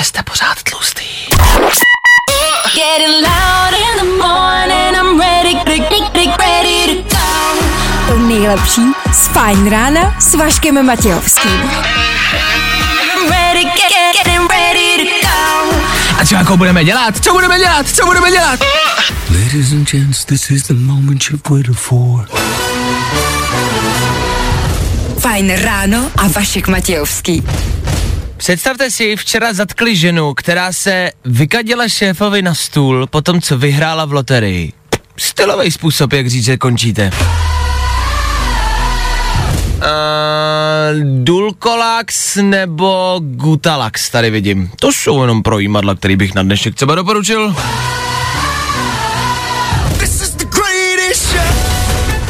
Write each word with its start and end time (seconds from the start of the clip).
ještě 0.00 0.08
jste 0.08 0.22
pořád 0.22 0.62
tlustý. 0.62 1.04
To 8.08 8.18
nejlepší 8.18 8.82
z 9.12 9.26
Fajn 9.26 9.70
rána 9.70 10.16
s 10.20 10.34
Vaškem 10.34 10.86
Matějovským. 10.86 11.70
A 16.18 16.26
co 16.26 16.34
jako 16.34 16.56
budeme 16.56 16.84
dělat? 16.84 17.24
Co 17.24 17.32
budeme 17.32 17.58
dělat? 17.58 17.86
Co 17.88 18.06
budeme 18.06 18.30
dělat? 18.30 18.60
Ladies 19.30 19.72
and 19.72 19.90
gents, 19.90 20.24
this 20.24 20.50
is 20.50 20.62
the 20.62 20.74
moment 20.74 21.24
you've 21.30 21.50
waited 21.50 21.76
for. 21.76 22.28
Fajn 25.18 25.56
ráno 25.56 26.10
a 26.16 26.28
Vašek 26.28 26.68
Matějovský. 26.68 27.42
Představte 28.40 28.90
si, 28.90 29.16
včera 29.16 29.52
zatkli 29.52 29.96
ženu, 29.96 30.34
která 30.34 30.72
se 30.72 31.10
vykadila 31.24 31.88
šéfovi 31.88 32.42
na 32.42 32.54
stůl 32.54 33.06
po 33.06 33.20
tom, 33.20 33.40
co 33.40 33.58
vyhrála 33.58 34.04
v 34.04 34.12
loterii. 34.12 34.72
Stylový 35.16 35.70
způsob, 35.70 36.12
jak 36.12 36.26
říct, 36.26 36.44
že 36.44 36.56
končíte. 36.56 37.10
Uh, 39.76 39.82
Dulcolax 41.24 42.36
nebo 42.36 43.20
Gutalax 43.22 44.10
tady 44.10 44.30
vidím. 44.30 44.70
To 44.80 44.92
jsou 44.92 45.20
jenom 45.20 45.42
projímadla, 45.42 45.94
který 45.94 46.16
bych 46.16 46.34
na 46.34 46.42
dnešek 46.42 46.74
třeba 46.74 46.94
doporučil. 46.94 47.56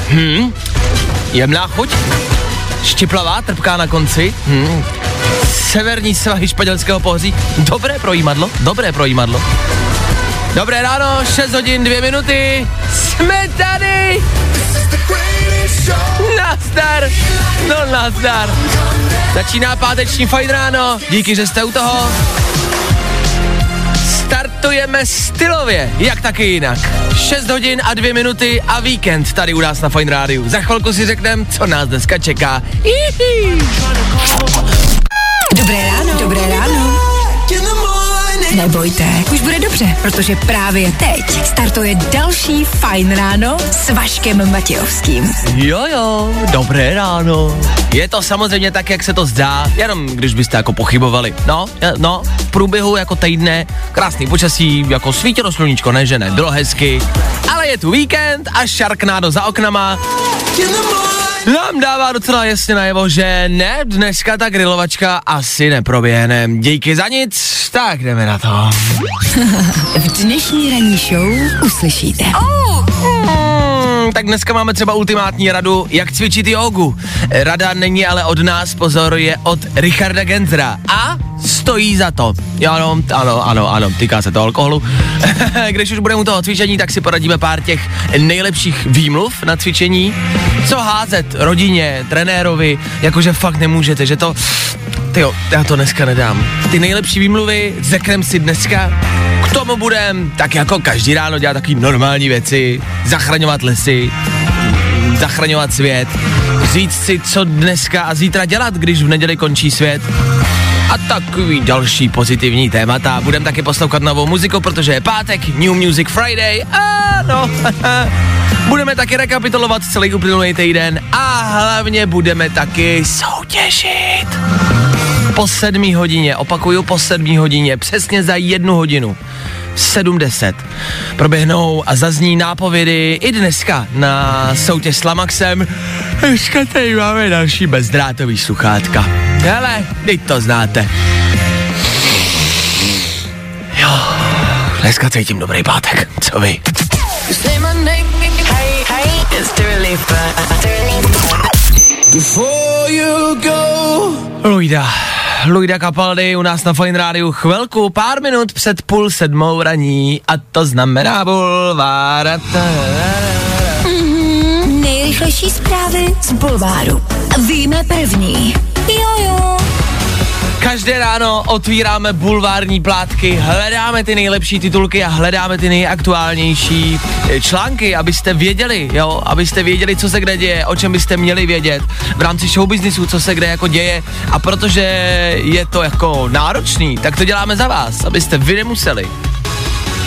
Hmm, 0.09 0.55
jemná 1.33 1.67
chuť, 1.67 1.91
štiplavá, 2.85 3.43
trpká 3.43 3.77
na 3.77 3.87
konci. 3.87 4.35
Hmm. 4.47 4.85
Severní 5.71 6.15
svahy 6.15 6.49
španělského 6.49 7.01
pohoří. 7.01 7.35
Dobré 7.59 7.99
projímadlo, 7.99 8.51
dobré 8.61 8.93
projímadlo. 8.93 9.43
Dobré 10.55 10.83
ráno, 10.83 11.25
6 11.35 11.53
hodin, 11.53 11.85
2 11.85 12.01
minuty. 12.01 12.67
Jsme 12.93 13.49
tady! 13.57 14.23
Nazdar! 16.37 17.11
No 17.69 17.93
nazdar! 17.93 18.51
Začíná 19.35 19.77
páteční 19.77 20.27
fajn 20.27 20.51
ráno, 20.51 20.99
díky, 21.11 21.35
že 21.37 21.47
jste 21.47 21.65
u 21.65 21.73
toho. 21.73 22.09
Startujeme 24.07 25.07
stylově, 25.07 25.91
jak 25.99 26.21
taky 26.21 26.45
jinak. 26.45 26.79
6 27.17 27.51
hodin 27.51 27.81
a 27.85 27.95
2 27.95 28.15
minuty 28.15 28.63
a 28.63 28.81
víkend 28.81 29.33
tady 29.33 29.55
u 29.55 29.61
nás 29.61 29.81
na 29.81 29.89
Fine 29.89 30.11
Rádiu. 30.11 30.49
Za 30.49 30.61
chvilku 30.61 30.93
si 30.93 31.07
řekneme, 31.07 31.45
co 31.45 31.67
nás 31.67 31.89
dneska 31.89 32.19
čeká. 32.19 32.63
Hihi. 32.83 33.59
Dobré 35.61 35.87
ráno. 35.87 36.19
Dobré 36.21 36.41
ráno. 36.49 37.01
Nebojte, 38.55 39.05
už 39.33 39.41
bude 39.41 39.59
dobře, 39.59 39.97
protože 40.03 40.37
právě 40.37 40.93
teď 40.93 41.47
startuje 41.47 41.95
další 41.95 42.65
Fajn 42.65 43.17
ráno 43.17 43.57
s 43.71 43.91
Vaškem 43.91 44.51
Matějovským. 44.51 45.33
Jo 45.55 45.87
jo, 45.93 46.35
dobré 46.53 46.95
ráno. 46.95 47.59
Je 47.95 48.09
to 48.09 48.23
samozřejmě 48.23 48.71
tak, 48.71 48.91
jak 48.91 49.03
se 49.03 49.15
to 49.15 49.27
zdá, 49.27 49.67
jenom 49.77 50.07
když 50.07 50.35
byste 50.35 50.57
jako 50.57 50.73
pochybovali. 50.73 51.35
No, 51.47 51.67
no, 51.99 52.23
v 52.25 52.51
průběhu 52.51 52.97
jako 52.97 53.17
týdne, 53.17 53.67
krásný 53.93 54.27
počasí, 54.27 54.85
jako 54.89 55.13
svítilo 55.13 55.53
sluníčko, 55.53 55.93
ne 55.93 56.07
že 56.07 56.19
ne, 56.19 56.31
bylo 56.31 56.51
hezky, 56.51 57.03
ale 57.53 57.69
je 57.69 57.79
tu 57.79 57.91
víkend 57.91 58.49
a 58.55 58.67
šarknádo 58.67 59.31
za 59.31 59.45
oknama. 59.45 59.99
Nám 61.47 61.81
dává 61.81 62.13
docela 62.13 62.45
jasně 62.45 62.75
najevo, 62.75 63.09
že 63.09 63.45
ne, 63.49 63.79
dneska 63.85 64.37
ta 64.37 64.51
grilovačka 64.51 65.21
asi 65.27 65.71
neproběhne. 65.71 66.49
Díky 66.59 66.97
za 66.97 67.09
nic, 67.09 67.69
tak 67.73 68.03
jdeme 68.03 68.27
na 68.27 68.39
to. 68.39 68.71
V 69.99 70.23
dnešní 70.23 70.71
ranní 70.71 70.97
show 70.97 71.63
uslyšíte. 71.67 72.25
Hmm, 72.25 74.13
tak 74.13 74.27
dneska 74.27 74.53
máme 74.53 74.75
třeba 74.75 74.95
ultimátní 74.95 75.53
radu, 75.53 75.87
jak 75.91 76.13
cvičit 76.13 76.47
jogu. 76.47 76.97
Rada 77.31 77.75
není 77.75 78.07
ale 78.07 78.25
od 78.25 78.39
nás, 78.39 78.75
pozor, 78.75 79.15
je 79.15 79.37
od 79.43 79.59
Richarda 79.75 80.25
Genzera. 80.25 80.79
A 80.89 81.17
stojí 81.51 81.97
za 81.97 82.11
to. 82.11 82.33
Jo, 82.59 82.73
ano, 82.73 83.03
ano, 83.15 83.49
ano, 83.49 83.73
ano, 83.73 83.91
týká 83.99 84.23
se 84.23 84.31
to 84.31 84.43
alkoholu. 84.43 84.83
Když 85.71 85.91
už 85.91 85.99
budeme 85.99 86.21
u 86.21 86.25
toho 86.25 86.43
cvičení, 86.43 86.79
tak 86.79 86.91
si 86.91 87.01
poradíme 87.01 87.39
pár 87.39 87.61
těch 87.61 87.81
nejlepších 88.19 88.87
výmluv 88.87 89.43
na 89.43 89.57
cvičení. 89.57 90.15
Co 90.67 90.79
házet 90.79 91.27
rodině, 91.39 92.07
trenérovi, 92.09 92.79
jakože 93.03 93.33
fakt 93.33 93.59
nemůžete, 93.59 94.07
že 94.07 94.17
to... 94.17 94.35
Tyjo, 95.13 95.35
já 95.51 95.65
to 95.65 95.77
dneska 95.77 96.05
nedám. 96.05 96.47
Ty 96.71 96.79
nejlepší 96.79 97.21
výmluvy 97.21 97.75
řekneme 97.81 98.25
si 98.25 98.39
dneska. 98.39 98.93
K 99.45 99.53
tomu 99.53 99.77
budem 99.77 100.33
tak 100.37 100.55
jako 100.55 100.79
každý 100.79 101.15
ráno 101.15 101.39
dělat 101.39 101.55
taky 101.55 101.75
normální 101.75 102.29
věci, 102.29 102.81
zachraňovat 103.07 103.63
lesy, 103.63 104.11
zachraňovat 105.19 105.73
svět, 105.73 106.09
říct 106.73 107.05
si, 107.05 107.21
co 107.21 107.45
dneska 107.45 108.03
a 108.03 108.15
zítra 108.15 108.45
dělat, 108.45 108.75
když 108.75 109.03
v 109.03 109.09
neděli 109.09 109.37
končí 109.37 109.71
svět. 109.71 110.03
A 110.91 110.99
takový 110.99 111.61
další 111.61 112.09
pozitivní 112.09 112.71
témata. 112.71 113.21
Budeme 113.21 113.45
taky 113.45 113.63
poslouchat 113.63 114.03
novou 114.03 114.27
muziku, 114.27 114.61
protože 114.61 114.93
je 114.93 115.01
pátek, 115.01 115.49
New 115.49 115.73
Music 115.73 116.09
Friday. 116.09 116.63
Ano. 116.73 117.51
budeme 118.69 118.97
taky 118.97 119.17
rekapitulovat 119.17 119.83
celý 119.93 120.15
uplynulý 120.15 120.55
týden 120.55 121.01
a 121.13 121.43
hlavně 121.43 122.07
budeme 122.07 122.51
taky 122.51 123.05
soutěžit. 123.05 124.29
Po 125.35 125.47
sedmí 125.49 125.95
hodině, 125.95 126.37
opakuju, 126.37 126.83
po 126.83 126.99
sedmí 126.99 127.37
hodině, 127.37 127.77
přesně 127.77 128.23
za 128.23 128.37
jednu 128.37 128.75
hodinu. 128.75 129.17
70. 129.77 130.55
Proběhnou 131.17 131.83
a 131.87 131.97
zazní 131.97 132.37
nápovědy 132.37 133.19
i 133.23 133.33
dneska 133.33 133.87
na 133.93 134.55
soutěž 134.55 134.97
s 134.97 135.05
Lamaxem. 135.05 135.67
Dneska 136.21 136.65
tady 136.73 136.97
máme 136.97 137.29
další 137.29 137.67
bezdrátový 137.67 138.39
sluchátka. 138.39 139.30
Hele, 139.41 139.87
teď 140.05 140.21
to 140.27 140.41
znáte. 140.41 140.89
Jo, 143.77 143.91
dneska 144.81 145.11
cítím 145.11 145.39
dobrý 145.39 145.63
pátek, 145.63 146.09
co 146.21 146.41
vy? 146.41 146.61
Luida, 154.45 154.89
Luida 155.47 155.79
Capaldi 155.79 156.37
u 156.37 156.43
nás 156.43 156.65
na 156.65 156.73
Fine 156.73 156.99
Rádiu 156.99 157.33
chvilku, 157.33 157.91
pár 157.91 158.23
minut 158.23 158.53
před 158.53 158.83
půl 158.83 159.11
sedmou 159.11 159.63
raní 159.63 160.21
a 160.29 160.33
to 160.53 160.67
znamená 160.67 161.25
bulvár. 161.25 162.41
Nejrychlejší 164.67 165.51
zprávy 165.51 166.15
z 166.23 166.33
Bulváru. 166.33 167.03
Víme 167.47 167.85
první. 167.85 168.55
Jojo. 168.89 169.57
Každé 170.59 170.99
ráno 170.99 171.43
otvíráme 171.47 172.13
bulvární 172.13 172.81
plátky, 172.81 173.37
hledáme 173.37 174.05
ty 174.05 174.15
nejlepší 174.15 174.61
titulky 174.61 175.05
a 175.05 175.09
hledáme 175.09 175.59
ty 175.59 175.69
nejaktuálnější 175.69 177.01
články, 177.41 177.97
abyste 177.97 178.35
věděli, 178.35 178.89
jo, 178.93 179.23
abyste 179.27 179.63
věděli, 179.63 179.97
co 179.97 180.11
se 180.11 180.21
kde 180.21 180.37
děje, 180.37 180.67
o 180.67 180.77
čem 180.77 180.93
byste 180.93 181.17
měli 181.17 181.47
vědět 181.47 181.83
v 182.17 182.21
rámci 182.23 182.49
showbiznisu, 182.49 183.07
co 183.07 183.21
se 183.21 183.35
kde 183.35 183.47
jako 183.47 183.69
děje 183.69 184.03
a 184.33 184.39
protože 184.39 184.81
je 185.43 185.67
to 185.67 185.83
jako 185.83 186.29
náročný, 186.29 186.97
tak 186.97 187.17
to 187.17 187.25
děláme 187.25 187.57
za 187.57 187.69
vás, 187.69 188.05
abyste 188.05 188.39
vy 188.39 188.55
nemuseli. 188.55 189.09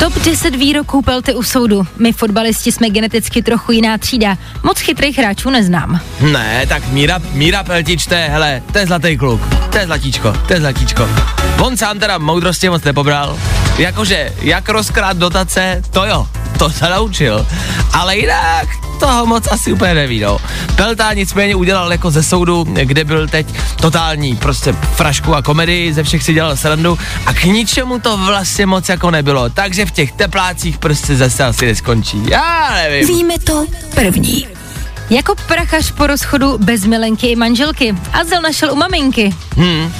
Top 0.03 0.13
10 0.23 0.55
výroků 0.55 1.01
Pelty 1.01 1.35
u 1.35 1.43
soudu. 1.43 1.87
My 1.97 2.11
fotbalisti 2.11 2.71
jsme 2.71 2.89
geneticky 2.89 3.41
trochu 3.41 3.71
jiná 3.71 3.97
třída. 3.97 4.37
Moc 4.63 4.79
chytrých 4.79 5.17
hráčů 5.17 5.49
neznám. 5.49 5.99
Ne, 6.19 6.65
tak 6.69 6.87
Míra, 6.87 7.19
Míra 7.31 7.63
Peltič, 7.63 8.07
to 8.07 8.13
je, 8.13 8.29
hele, 8.29 8.61
to 8.71 8.77
je 8.77 8.85
zlatý 8.85 9.17
kluk, 9.17 9.41
to 9.71 9.77
je 9.77 9.85
zlatíčko, 9.85 10.33
to 10.47 10.53
je 10.53 10.59
zlatíčko. 10.59 11.09
On 11.59 11.77
sám 11.77 11.99
teda 11.99 12.17
moudrosti 12.17 12.69
moc 12.69 12.83
nepobral, 12.83 13.39
jakože, 13.77 14.33
jak 14.41 14.69
rozkrát 14.69 15.17
dotace, 15.17 15.81
to 15.91 16.05
jo, 16.05 16.27
to 16.59 16.69
se 16.69 16.89
naučil, 16.89 17.47
ale 17.93 18.17
jinak 18.17 18.82
toho 18.99 19.25
moc 19.25 19.47
asi 19.51 19.73
úplně 19.73 19.93
neví, 19.93 20.19
no. 20.19 20.37
Pelta 20.75 21.13
nicméně 21.13 21.55
udělal 21.55 21.91
jako 21.91 22.11
ze 22.11 22.23
soudu, 22.23 22.63
kde 22.83 23.03
byl 23.03 23.27
teď 23.27 23.47
totální 23.75 24.35
prostě 24.35 24.73
frašku 24.73 25.35
a 25.35 25.41
komedii, 25.41 25.93
ze 25.93 26.03
všech 26.03 26.23
si 26.23 26.33
dělal 26.33 26.57
srandu 26.57 26.99
a 27.25 27.33
k 27.33 27.43
ničemu 27.43 27.99
to 27.99 28.17
vlastně 28.17 28.65
moc 28.65 28.89
jako 28.89 29.11
nebylo, 29.11 29.49
takže 29.49 29.85
v 29.85 29.91
těch 29.91 30.11
teplácích 30.11 30.77
prostě 30.77 31.15
zase 31.15 31.43
asi 31.43 31.65
neskončí, 31.65 32.21
já 32.29 32.73
nevím. 32.75 33.07
Víme 33.07 33.39
to 33.39 33.65
první. 33.95 34.47
Jako 35.09 35.35
prachař 35.47 35.91
po 35.91 36.07
rozchodu 36.07 36.57
bez 36.57 36.85
milenky 36.85 37.27
i 37.27 37.35
manželky. 37.35 37.95
Azyl 38.13 38.41
našel 38.41 38.71
u 38.71 38.75
maminky. 38.75 39.35
Hmm. 39.57 39.93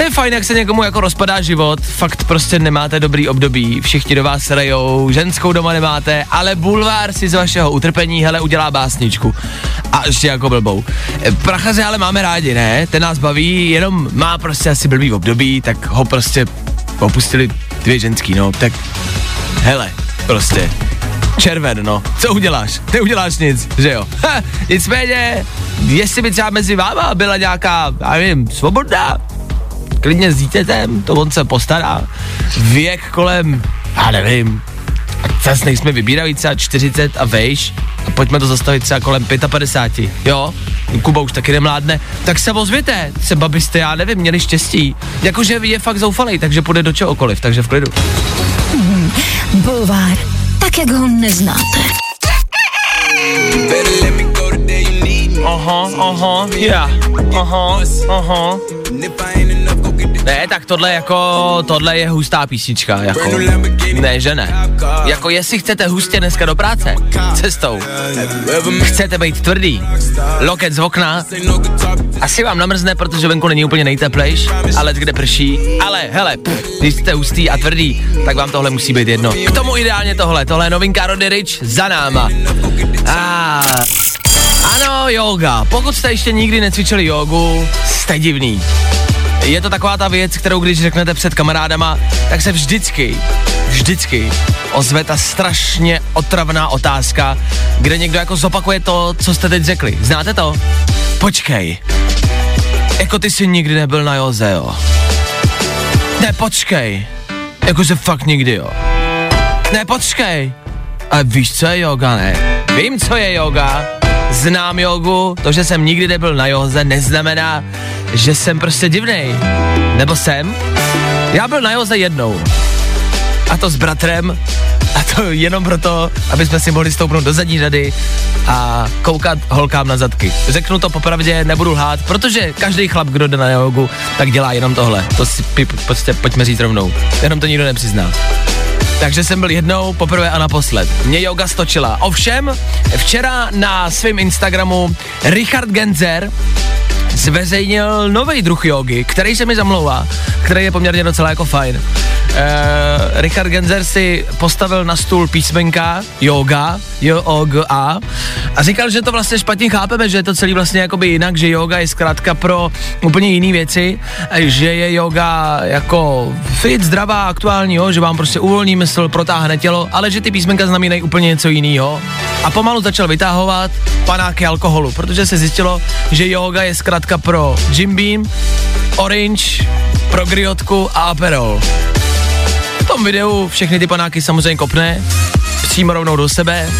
To 0.00 0.04
je 0.04 0.10
fajn, 0.10 0.32
jak 0.32 0.44
se 0.44 0.54
někomu 0.54 0.82
jako 0.82 1.00
rozpadá 1.00 1.40
život, 1.40 1.80
fakt 1.80 2.24
prostě 2.24 2.58
nemáte 2.58 3.00
dobrý 3.00 3.28
období, 3.28 3.80
všichni 3.80 4.14
do 4.14 4.24
vás 4.24 4.50
rejou, 4.50 5.10
ženskou 5.10 5.52
doma 5.52 5.72
nemáte, 5.72 6.24
ale 6.30 6.54
bulvár 6.54 7.12
si 7.12 7.28
z 7.28 7.34
vašeho 7.34 7.70
utrpení, 7.70 8.24
hele, 8.24 8.40
udělá 8.40 8.70
básničku. 8.70 9.34
A 9.92 10.06
ještě 10.06 10.26
jako 10.26 10.48
blbou. 10.48 10.84
E, 11.22 11.32
Prachaře 11.32 11.84
ale 11.84 11.98
máme 11.98 12.22
rádi, 12.22 12.54
ne? 12.54 12.86
Ten 12.86 13.02
nás 13.02 13.18
baví, 13.18 13.70
jenom 13.70 14.08
má 14.12 14.38
prostě 14.38 14.70
asi 14.70 14.88
blbý 14.88 15.12
období, 15.12 15.60
tak 15.60 15.86
ho 15.86 16.04
prostě 16.04 16.46
opustili 16.98 17.48
dvě 17.84 17.98
ženský, 17.98 18.34
no, 18.34 18.52
tak 18.52 18.72
hele, 19.62 19.90
prostě, 20.26 20.70
červen, 21.38 21.78
no, 21.82 22.02
co 22.18 22.34
uděláš? 22.34 22.80
Neuděláš 22.92 23.38
nic, 23.38 23.68
že 23.78 23.92
jo? 23.92 24.08
Ha, 24.22 24.42
nicméně, 24.68 25.46
jestli 25.86 26.22
by 26.22 26.30
třeba 26.30 26.50
mezi 26.50 26.76
váma 26.76 27.14
byla 27.14 27.36
nějaká, 27.36 27.92
já 28.00 28.10
nevím, 28.10 28.48
svobodná, 28.50 29.18
klidně 30.00 30.32
s 30.32 30.36
dítětem, 30.36 31.02
to 31.02 31.14
on 31.14 31.30
se 31.30 31.44
postará, 31.44 32.02
věk 32.56 33.10
kolem, 33.10 33.62
já 33.96 34.10
nevím, 34.10 34.62
zase 35.42 35.64
nejsme 35.64 35.92
vybíraví 35.92 36.34
třeba 36.34 36.54
40 36.54 37.16
a 37.16 37.24
vejš 37.24 37.74
a 38.06 38.10
pojďme 38.10 38.38
to 38.38 38.46
zastavit 38.46 38.82
třeba 38.82 39.00
kolem 39.00 39.26
55, 39.48 40.10
jo? 40.24 40.54
Kuba 41.02 41.20
už 41.20 41.32
taky 41.32 41.52
nemládne, 41.52 42.00
tak 42.24 42.38
se 42.38 42.52
ozvěte, 42.52 43.12
třeba 43.20 43.48
byste, 43.48 43.78
já 43.78 43.94
nevím, 43.94 44.18
měli 44.18 44.40
štěstí. 44.40 44.96
Jakože 45.22 45.60
je 45.62 45.78
fakt 45.78 45.98
zoufalý, 45.98 46.38
takže 46.38 46.62
půjde 46.62 46.82
do 46.82 46.92
čehokoliv, 46.92 47.40
takže 47.40 47.62
v 47.62 47.68
klidu. 47.68 47.86
Bulvár, 49.54 50.18
tak 50.58 50.78
jak 50.78 50.90
ho 50.90 51.08
neznáte. 51.08 51.80
Aha, 55.44 55.90
aha, 55.98 56.48
yeah. 56.56 56.90
aha, 57.34 57.82
aha. 58.08 58.58
Ne, 60.24 60.46
tak 60.48 60.64
tohle 60.64 60.92
jako, 60.92 61.58
tohle 61.66 61.98
je 61.98 62.08
hustá 62.10 62.46
písnička, 62.46 63.02
jako, 63.02 63.38
ne, 64.00 64.20
že 64.20 64.34
ne. 64.34 64.70
Jako 65.04 65.30
jestli 65.30 65.58
chcete 65.58 65.86
hustě 65.86 66.20
dneska 66.20 66.46
do 66.46 66.54
práce, 66.54 66.94
cestou, 67.34 67.80
chcete 68.82 69.18
být 69.18 69.40
tvrdý, 69.40 69.82
loket 70.40 70.72
z 70.72 70.78
okna, 70.78 71.24
asi 72.20 72.44
vám 72.44 72.58
namrzne, 72.58 72.94
protože 72.94 73.28
venku 73.28 73.48
není 73.48 73.64
úplně 73.64 73.84
nejteplejš, 73.84 74.48
ale 74.76 74.94
kde 74.94 75.12
prší, 75.12 75.58
ale 75.86 76.00
hele, 76.12 76.36
pff, 76.36 76.80
když 76.80 76.94
jste 76.94 77.12
hustý 77.12 77.50
a 77.50 77.56
tvrdý, 77.56 78.06
tak 78.24 78.36
vám 78.36 78.50
tohle 78.50 78.70
musí 78.70 78.92
být 78.92 79.08
jedno. 79.08 79.32
K 79.32 79.50
tomu 79.50 79.76
ideálně 79.76 80.14
tohle, 80.14 80.46
tohle 80.46 80.66
je 80.66 80.70
novinka 80.70 81.06
Rody 81.06 81.28
Rich 81.28 81.58
za 81.62 81.88
náma. 81.88 82.28
Ah. 83.06 83.84
Ano, 84.64 85.08
yoga. 85.08 85.64
Pokud 85.64 85.96
jste 85.96 86.10
ještě 86.10 86.32
nikdy 86.32 86.60
necvičili 86.60 87.04
jogu, 87.04 87.68
jste 87.86 88.18
divný. 88.18 88.62
Je 89.44 89.60
to 89.60 89.70
taková 89.70 89.96
ta 89.96 90.08
věc, 90.08 90.36
kterou 90.36 90.60
když 90.60 90.80
řeknete 90.80 91.14
před 91.14 91.34
kamarádama, 91.34 91.98
tak 92.30 92.40
se 92.40 92.52
vždycky, 92.52 93.16
vždycky 93.68 94.32
ozve 94.72 95.04
ta 95.04 95.16
strašně 95.16 96.00
otravná 96.12 96.68
otázka, 96.68 97.38
kde 97.80 97.98
někdo 97.98 98.18
jako 98.18 98.36
zopakuje 98.36 98.80
to, 98.80 99.14
co 99.22 99.34
jste 99.34 99.48
teď 99.48 99.64
řekli. 99.64 99.98
Znáte 100.00 100.34
to? 100.34 100.54
Počkej. 101.18 101.78
Jako 102.98 103.18
ty 103.18 103.30
jsi 103.30 103.46
nikdy 103.46 103.74
nebyl 103.74 104.04
na 104.04 104.14
joze, 104.14 104.50
jo? 104.50 104.76
Ne, 106.20 106.32
počkej. 106.32 107.06
Jakože 107.66 107.96
fakt 107.96 108.26
nikdy, 108.26 108.52
jo? 108.52 108.70
Ne, 109.72 109.84
počkej. 109.84 110.52
A 111.10 111.22
víš, 111.22 111.52
co 111.54 111.66
je 111.66 111.78
yoga, 111.78 112.16
ne? 112.16 112.36
Vím, 112.76 113.00
co 113.00 113.16
je 113.16 113.32
yoga. 113.32 113.84
Znám 114.30 114.78
jogu, 114.78 115.34
to, 115.42 115.52
že 115.52 115.64
jsem 115.64 115.84
nikdy 115.84 116.08
nebyl 116.08 116.34
na 116.34 116.46
joze, 116.46 116.84
neznamená, 116.84 117.64
že 118.14 118.34
jsem 118.34 118.58
prostě 118.58 118.88
divnej. 118.88 119.34
Nebo 119.96 120.16
jsem? 120.16 120.54
Já 121.32 121.48
byl 121.48 121.60
na 121.60 121.72
joze 121.72 121.98
jednou. 121.98 122.40
A 123.50 123.56
to 123.56 123.70
s 123.70 123.76
bratrem. 123.76 124.38
A 124.94 125.02
to 125.14 125.22
jenom 125.32 125.64
proto, 125.64 126.10
aby 126.30 126.46
jsme 126.46 126.60
si 126.60 126.70
mohli 126.70 126.92
stoupnout 126.92 127.24
do 127.24 127.32
zadní 127.32 127.58
řady 127.58 127.92
a 128.46 128.86
koukat 129.02 129.38
holkám 129.48 129.88
na 129.88 129.96
zadky. 129.96 130.32
Řeknu 130.48 130.78
to 130.78 130.90
popravdě, 130.90 131.44
nebudu 131.44 131.72
lhát, 131.72 132.00
protože 132.06 132.52
každý 132.52 132.88
chlap, 132.88 133.08
kdo 133.08 133.26
jde 133.26 133.36
na 133.36 133.50
jogu, 133.50 133.90
tak 134.18 134.30
dělá 134.30 134.52
jenom 134.52 134.74
tohle. 134.74 135.04
To 135.16 135.26
si 135.26 135.44
prostě 135.86 136.14
pojďme 136.14 136.44
říct 136.44 136.60
rovnou. 136.60 136.92
Jenom 137.22 137.40
to 137.40 137.46
nikdo 137.46 137.64
nepřizná. 137.64 138.12
Takže 139.00 139.24
jsem 139.24 139.40
byl 139.40 139.50
jednou, 139.50 139.92
poprvé 139.92 140.30
a 140.30 140.38
naposled. 140.38 140.88
Mě 141.06 141.20
yoga 141.20 141.48
stočila. 141.48 141.98
Ovšem, 142.00 142.56
včera 142.96 143.48
na 143.50 143.90
svém 143.90 144.18
Instagramu 144.18 144.96
Richard 145.24 145.68
Genzer 145.68 146.30
zveřejnil 147.20 148.08
nový 148.08 148.42
druh 148.42 148.64
jogy, 148.64 149.04
který 149.04 149.36
se 149.36 149.46
mi 149.46 149.56
zamlouvá, 149.56 150.06
který 150.42 150.64
je 150.64 150.70
poměrně 150.70 151.04
docela 151.04 151.30
jako 151.30 151.44
fajn. 151.44 151.82
Uh, 152.30 152.36
Richard 153.14 153.48
Genzer 153.48 153.84
si 153.84 154.26
postavil 154.38 154.84
na 154.84 154.96
stůl 154.96 155.28
písmenka 155.28 156.02
yoga, 156.20 156.78
j 157.00 157.14
o 157.14 157.44
g 157.44 157.64
a 157.68 157.98
a 158.56 158.62
říkal, 158.62 158.90
že 158.90 159.02
to 159.02 159.12
vlastně 159.12 159.38
špatně 159.38 159.70
chápeme, 159.70 160.08
že 160.08 160.18
je 160.18 160.22
to 160.22 160.34
celý 160.34 160.54
vlastně 160.54 160.80
jakoby 160.80 161.08
jinak, 161.08 161.36
že 161.36 161.48
yoga 161.48 161.78
je 161.78 161.88
zkrátka 161.88 162.34
pro 162.34 162.72
úplně 163.02 163.28
jiné 163.28 163.52
věci, 163.52 163.98
že 164.36 164.74
je 164.74 164.92
yoga 164.92 165.60
jako 165.62 166.32
fit, 166.44 166.82
zdravá, 166.82 167.22
aktuální, 167.22 167.74
jo, 167.74 167.92
že 167.92 168.00
vám 168.00 168.16
prostě 168.16 168.40
uvolní 168.40 168.76
mysl, 168.76 169.08
protáhne 169.08 169.58
tělo, 169.58 169.88
ale 169.92 170.10
že 170.10 170.20
ty 170.20 170.30
písmenka 170.30 170.66
znamenají 170.66 171.02
úplně 171.02 171.28
něco 171.28 171.48
jiného. 171.48 172.00
A 172.44 172.50
pomalu 172.50 172.80
začal 172.80 173.08
vytahovat 173.08 173.70
panáky 174.04 174.46
alkoholu, 174.46 174.92
protože 174.92 175.26
se 175.26 175.38
zjistilo, 175.38 175.82
že 176.10 176.28
yoga 176.28 176.62
je 176.62 176.74
zkrátka 176.74 177.09
pro 177.18 177.56
Jim 177.70 177.96
Beam, 177.96 178.30
Orange, 178.96 179.66
pro 180.10 180.26
griotku 180.26 180.90
a 180.94 181.02
Aperol. 181.02 181.60
V 182.80 182.86
tom 182.86 183.04
videu 183.04 183.48
všechny 183.48 183.78
ty 183.78 183.86
panáky 183.86 184.22
samozřejmě 184.22 184.56
kopne, 184.56 185.02
přímo 185.62 185.92
rovnou 185.92 186.16
do 186.16 186.28
sebe 186.28 186.70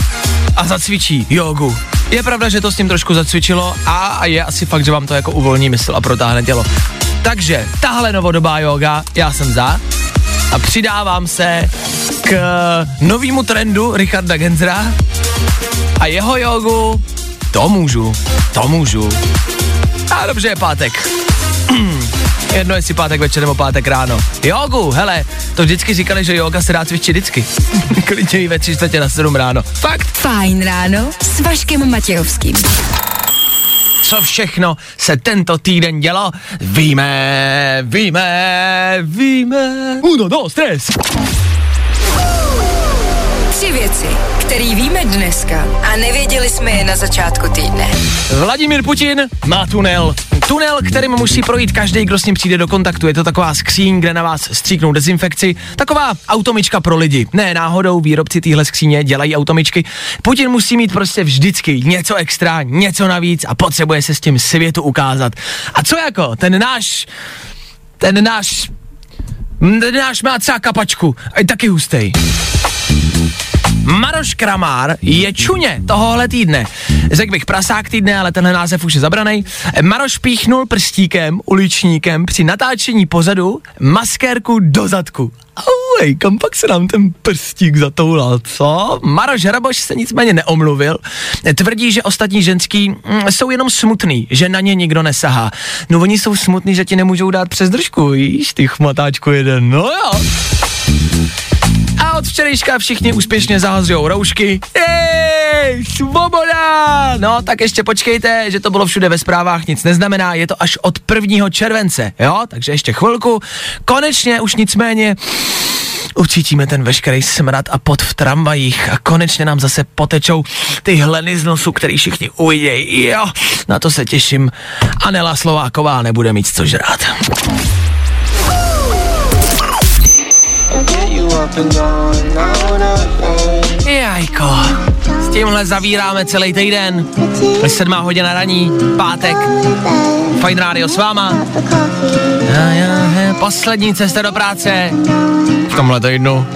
a 0.56 0.66
zacvičí 0.66 1.26
jogu. 1.30 1.76
Je 2.10 2.22
pravda, 2.22 2.48
že 2.48 2.60
to 2.60 2.72
s 2.72 2.78
ním 2.78 2.88
trošku 2.88 3.14
zacvičilo 3.14 3.74
a 3.86 4.26
je 4.26 4.44
asi 4.44 4.66
fakt, 4.66 4.84
že 4.84 4.92
vám 4.92 5.06
to 5.06 5.14
jako 5.14 5.30
uvolní 5.30 5.70
mysl 5.70 5.96
a 5.96 6.00
protáhne 6.00 6.42
tělo. 6.42 6.64
Takže 7.22 7.66
tahle 7.80 8.12
novodobá 8.12 8.58
yoga, 8.58 9.02
já 9.14 9.32
jsem 9.32 9.52
za 9.52 9.80
a 10.52 10.58
přidávám 10.58 11.26
se 11.26 11.70
k 12.22 12.36
novému 13.00 13.42
trendu 13.42 13.96
Richarda 13.96 14.36
Genzera 14.36 14.86
a 16.00 16.06
jeho 16.06 16.36
jogu, 16.36 17.02
to 17.50 17.68
můžu, 17.68 18.12
to 18.54 18.68
můžu. 18.68 19.08
A 20.20 20.26
dobře 20.26 20.48
je 20.48 20.56
pátek. 20.56 21.08
Jedno 22.54 22.74
jestli 22.74 22.94
pátek 22.94 23.20
večer 23.20 23.40
nebo 23.40 23.54
pátek 23.54 23.86
ráno. 23.86 24.18
Jogu, 24.44 24.90
hele, 24.90 25.24
to 25.54 25.62
vždycky 25.62 25.94
říkali, 25.94 26.24
že 26.24 26.36
yoga 26.36 26.62
se 26.62 26.72
dá 26.72 26.84
cvičit 26.84 27.16
vždycky. 27.16 27.44
Klidně 28.04 28.42
i 28.42 28.48
ve 28.48 28.58
tři 28.58 28.76
čtvrtě 28.76 29.00
na 29.00 29.08
sedm 29.08 29.36
ráno. 29.36 29.62
Fakt. 29.62 30.06
Fajn 30.06 30.64
ráno 30.64 31.10
s 31.22 31.40
Vaškem 31.40 31.90
Matějovským. 31.90 32.56
Co 34.02 34.22
všechno 34.22 34.76
se 34.98 35.16
tento 35.16 35.58
týden 35.58 36.00
dělo, 36.00 36.30
víme, 36.60 37.78
víme, 37.82 38.98
víme. 39.02 39.98
Uno, 40.02 40.28
dos, 40.28 40.54
tres. 40.54 40.90
Tři 43.60 43.72
věci, 43.72 44.06
které 44.40 44.74
víme 44.74 45.04
dneska 45.04 45.64
a 45.92 45.96
nevěděli 45.96 46.48
jsme 46.48 46.70
je 46.70 46.84
na 46.84 46.96
začátku 46.96 47.48
týdne. 47.48 47.90
Vladimír 48.38 48.82
Putin 48.82 49.20
má 49.46 49.66
tunel. 49.66 50.14
Tunel, 50.48 50.78
kterým 50.88 51.10
musí 51.10 51.42
projít 51.42 51.72
každý, 51.72 52.04
kdo 52.04 52.18
s 52.18 52.24
ním 52.24 52.34
přijde 52.34 52.58
do 52.58 52.68
kontaktu. 52.68 53.06
Je 53.06 53.14
to 53.14 53.24
taková 53.24 53.54
skříň, 53.54 54.00
kde 54.00 54.14
na 54.14 54.22
vás 54.22 54.48
stříknou 54.52 54.92
dezinfekci. 54.92 55.56
Taková 55.76 56.12
automička 56.28 56.80
pro 56.80 56.96
lidi. 56.96 57.26
Ne 57.32 57.54
náhodou 57.54 58.00
výrobci 58.00 58.40
téhle 58.40 58.64
skříně 58.64 59.04
dělají 59.04 59.36
automičky. 59.36 59.84
Putin 60.22 60.48
musí 60.48 60.76
mít 60.76 60.92
prostě 60.92 61.24
vždycky 61.24 61.80
něco 61.80 62.14
extra, 62.14 62.62
něco 62.62 63.08
navíc 63.08 63.44
a 63.48 63.54
potřebuje 63.54 64.02
se 64.02 64.14
s 64.14 64.20
tím 64.20 64.38
světu 64.38 64.82
ukázat. 64.82 65.32
A 65.74 65.82
co 65.82 65.98
jako 65.98 66.36
ten 66.36 66.58
náš, 66.58 67.06
ten 67.98 68.24
náš, 68.24 68.70
ten 69.80 69.94
náš 69.94 70.22
má 70.22 70.38
třeba 70.38 70.58
kapačku, 70.58 71.16
a 71.32 71.38
je 71.38 71.46
taky 71.46 71.68
hustej. 71.68 72.12
Maroš 73.82 74.34
Kramár 74.34 74.96
je 75.02 75.32
čuně 75.32 75.82
tohohle 75.86 76.28
týdne. 76.28 76.64
Řekl 77.12 77.32
bych 77.32 77.46
prasák 77.46 77.88
týdne, 77.88 78.18
ale 78.18 78.32
tenhle 78.32 78.52
název 78.52 78.84
už 78.84 78.94
je 78.94 79.00
zabraný. 79.00 79.44
Maroš 79.82 80.18
píchnul 80.18 80.66
prstíkem, 80.66 81.40
uličníkem 81.44 82.26
při 82.26 82.44
natáčení 82.44 83.06
pozadu 83.06 83.60
maskérku 83.80 84.58
do 84.60 84.88
zadku. 84.88 85.32
Auj, 85.60 86.14
kam 86.14 86.38
pak 86.38 86.56
se 86.56 86.66
nám 86.66 86.86
ten 86.86 87.12
prstík 87.22 87.76
zatoulal, 87.76 88.38
co? 88.44 89.00
Maroš 89.02 89.44
Hraboš 89.44 89.76
se 89.76 89.94
nicméně 89.94 90.32
neomluvil. 90.32 90.98
Tvrdí, 91.54 91.92
že 91.92 92.02
ostatní 92.02 92.42
ženský 92.42 92.88
mm, 92.88 92.96
jsou 93.30 93.50
jenom 93.50 93.70
smutný, 93.70 94.26
že 94.30 94.48
na 94.48 94.60
ně 94.60 94.74
nikdo 94.74 95.02
nesahá. 95.02 95.50
No 95.90 96.00
oni 96.00 96.18
jsou 96.18 96.36
smutný, 96.36 96.74
že 96.74 96.84
ti 96.84 96.96
nemůžou 96.96 97.30
dát 97.30 97.48
přes 97.48 97.70
držku, 97.70 98.08
víš, 98.08 98.54
ty 98.54 98.68
chmatáčku 98.68 99.30
jeden, 99.30 99.70
no 99.70 99.78
jo. 99.78 100.20
A 101.98 102.12
od 102.18 102.26
včerejška 102.26 102.78
všichni 102.78 103.12
úspěšně 103.12 103.60
zahazujou 103.60 104.08
roušky. 104.08 104.60
Jej, 104.76 105.84
svoboda! 105.84 107.16
No, 107.16 107.42
tak 107.42 107.60
ještě 107.60 107.82
počkejte, 107.82 108.50
že 108.50 108.60
to 108.60 108.70
bylo 108.70 108.86
všude 108.86 109.08
ve 109.08 109.18
zprávách, 109.18 109.66
nic 109.66 109.84
neznamená, 109.84 110.34
je 110.34 110.46
to 110.46 110.62
až 110.62 110.76
od 110.82 110.98
1. 111.14 111.50
července, 111.50 112.12
jo? 112.18 112.42
Takže 112.48 112.72
ještě 112.72 112.92
chvilku. 112.92 113.40
Konečně 113.84 114.40
už 114.40 114.56
nicméně 114.56 115.16
ucítíme 116.14 116.66
ten 116.66 116.82
veškerý 116.82 117.22
smrad 117.22 117.64
a 117.70 117.78
pot 117.78 118.02
v 118.02 118.14
tramvajích 118.14 118.88
a 118.92 118.98
konečně 118.98 119.44
nám 119.44 119.60
zase 119.60 119.84
potečou 119.84 120.44
ty 120.82 120.96
hleny 120.96 121.38
z 121.38 121.44
nosu, 121.44 121.72
který 121.72 121.96
všichni 121.96 122.30
uvidějí. 122.36 123.04
Jo, 123.06 123.26
na 123.68 123.78
to 123.78 123.90
se 123.90 124.04
těším. 124.04 124.50
Anela 125.04 125.36
Slováková 125.36 126.02
nebude 126.02 126.32
mít 126.32 126.46
co 126.46 126.66
žrát. 126.66 127.00
Jajko, 133.86 134.44
tímhle 135.32 135.66
zavíráme 135.66 136.24
celý 136.24 136.52
týden. 136.52 137.06
Sedmá 137.66 138.00
hodina 138.00 138.34
raní, 138.34 138.70
pátek, 138.96 139.36
Fajn 140.40 140.58
rádio 140.58 140.88
s 140.88 140.96
váma. 140.96 141.46
Poslední 143.38 143.94
cesta 143.94 144.22
do 144.22 144.32
práce 144.32 144.90
v 145.68 145.76
tomhle 145.76 146.00
týdnu. 146.00 146.46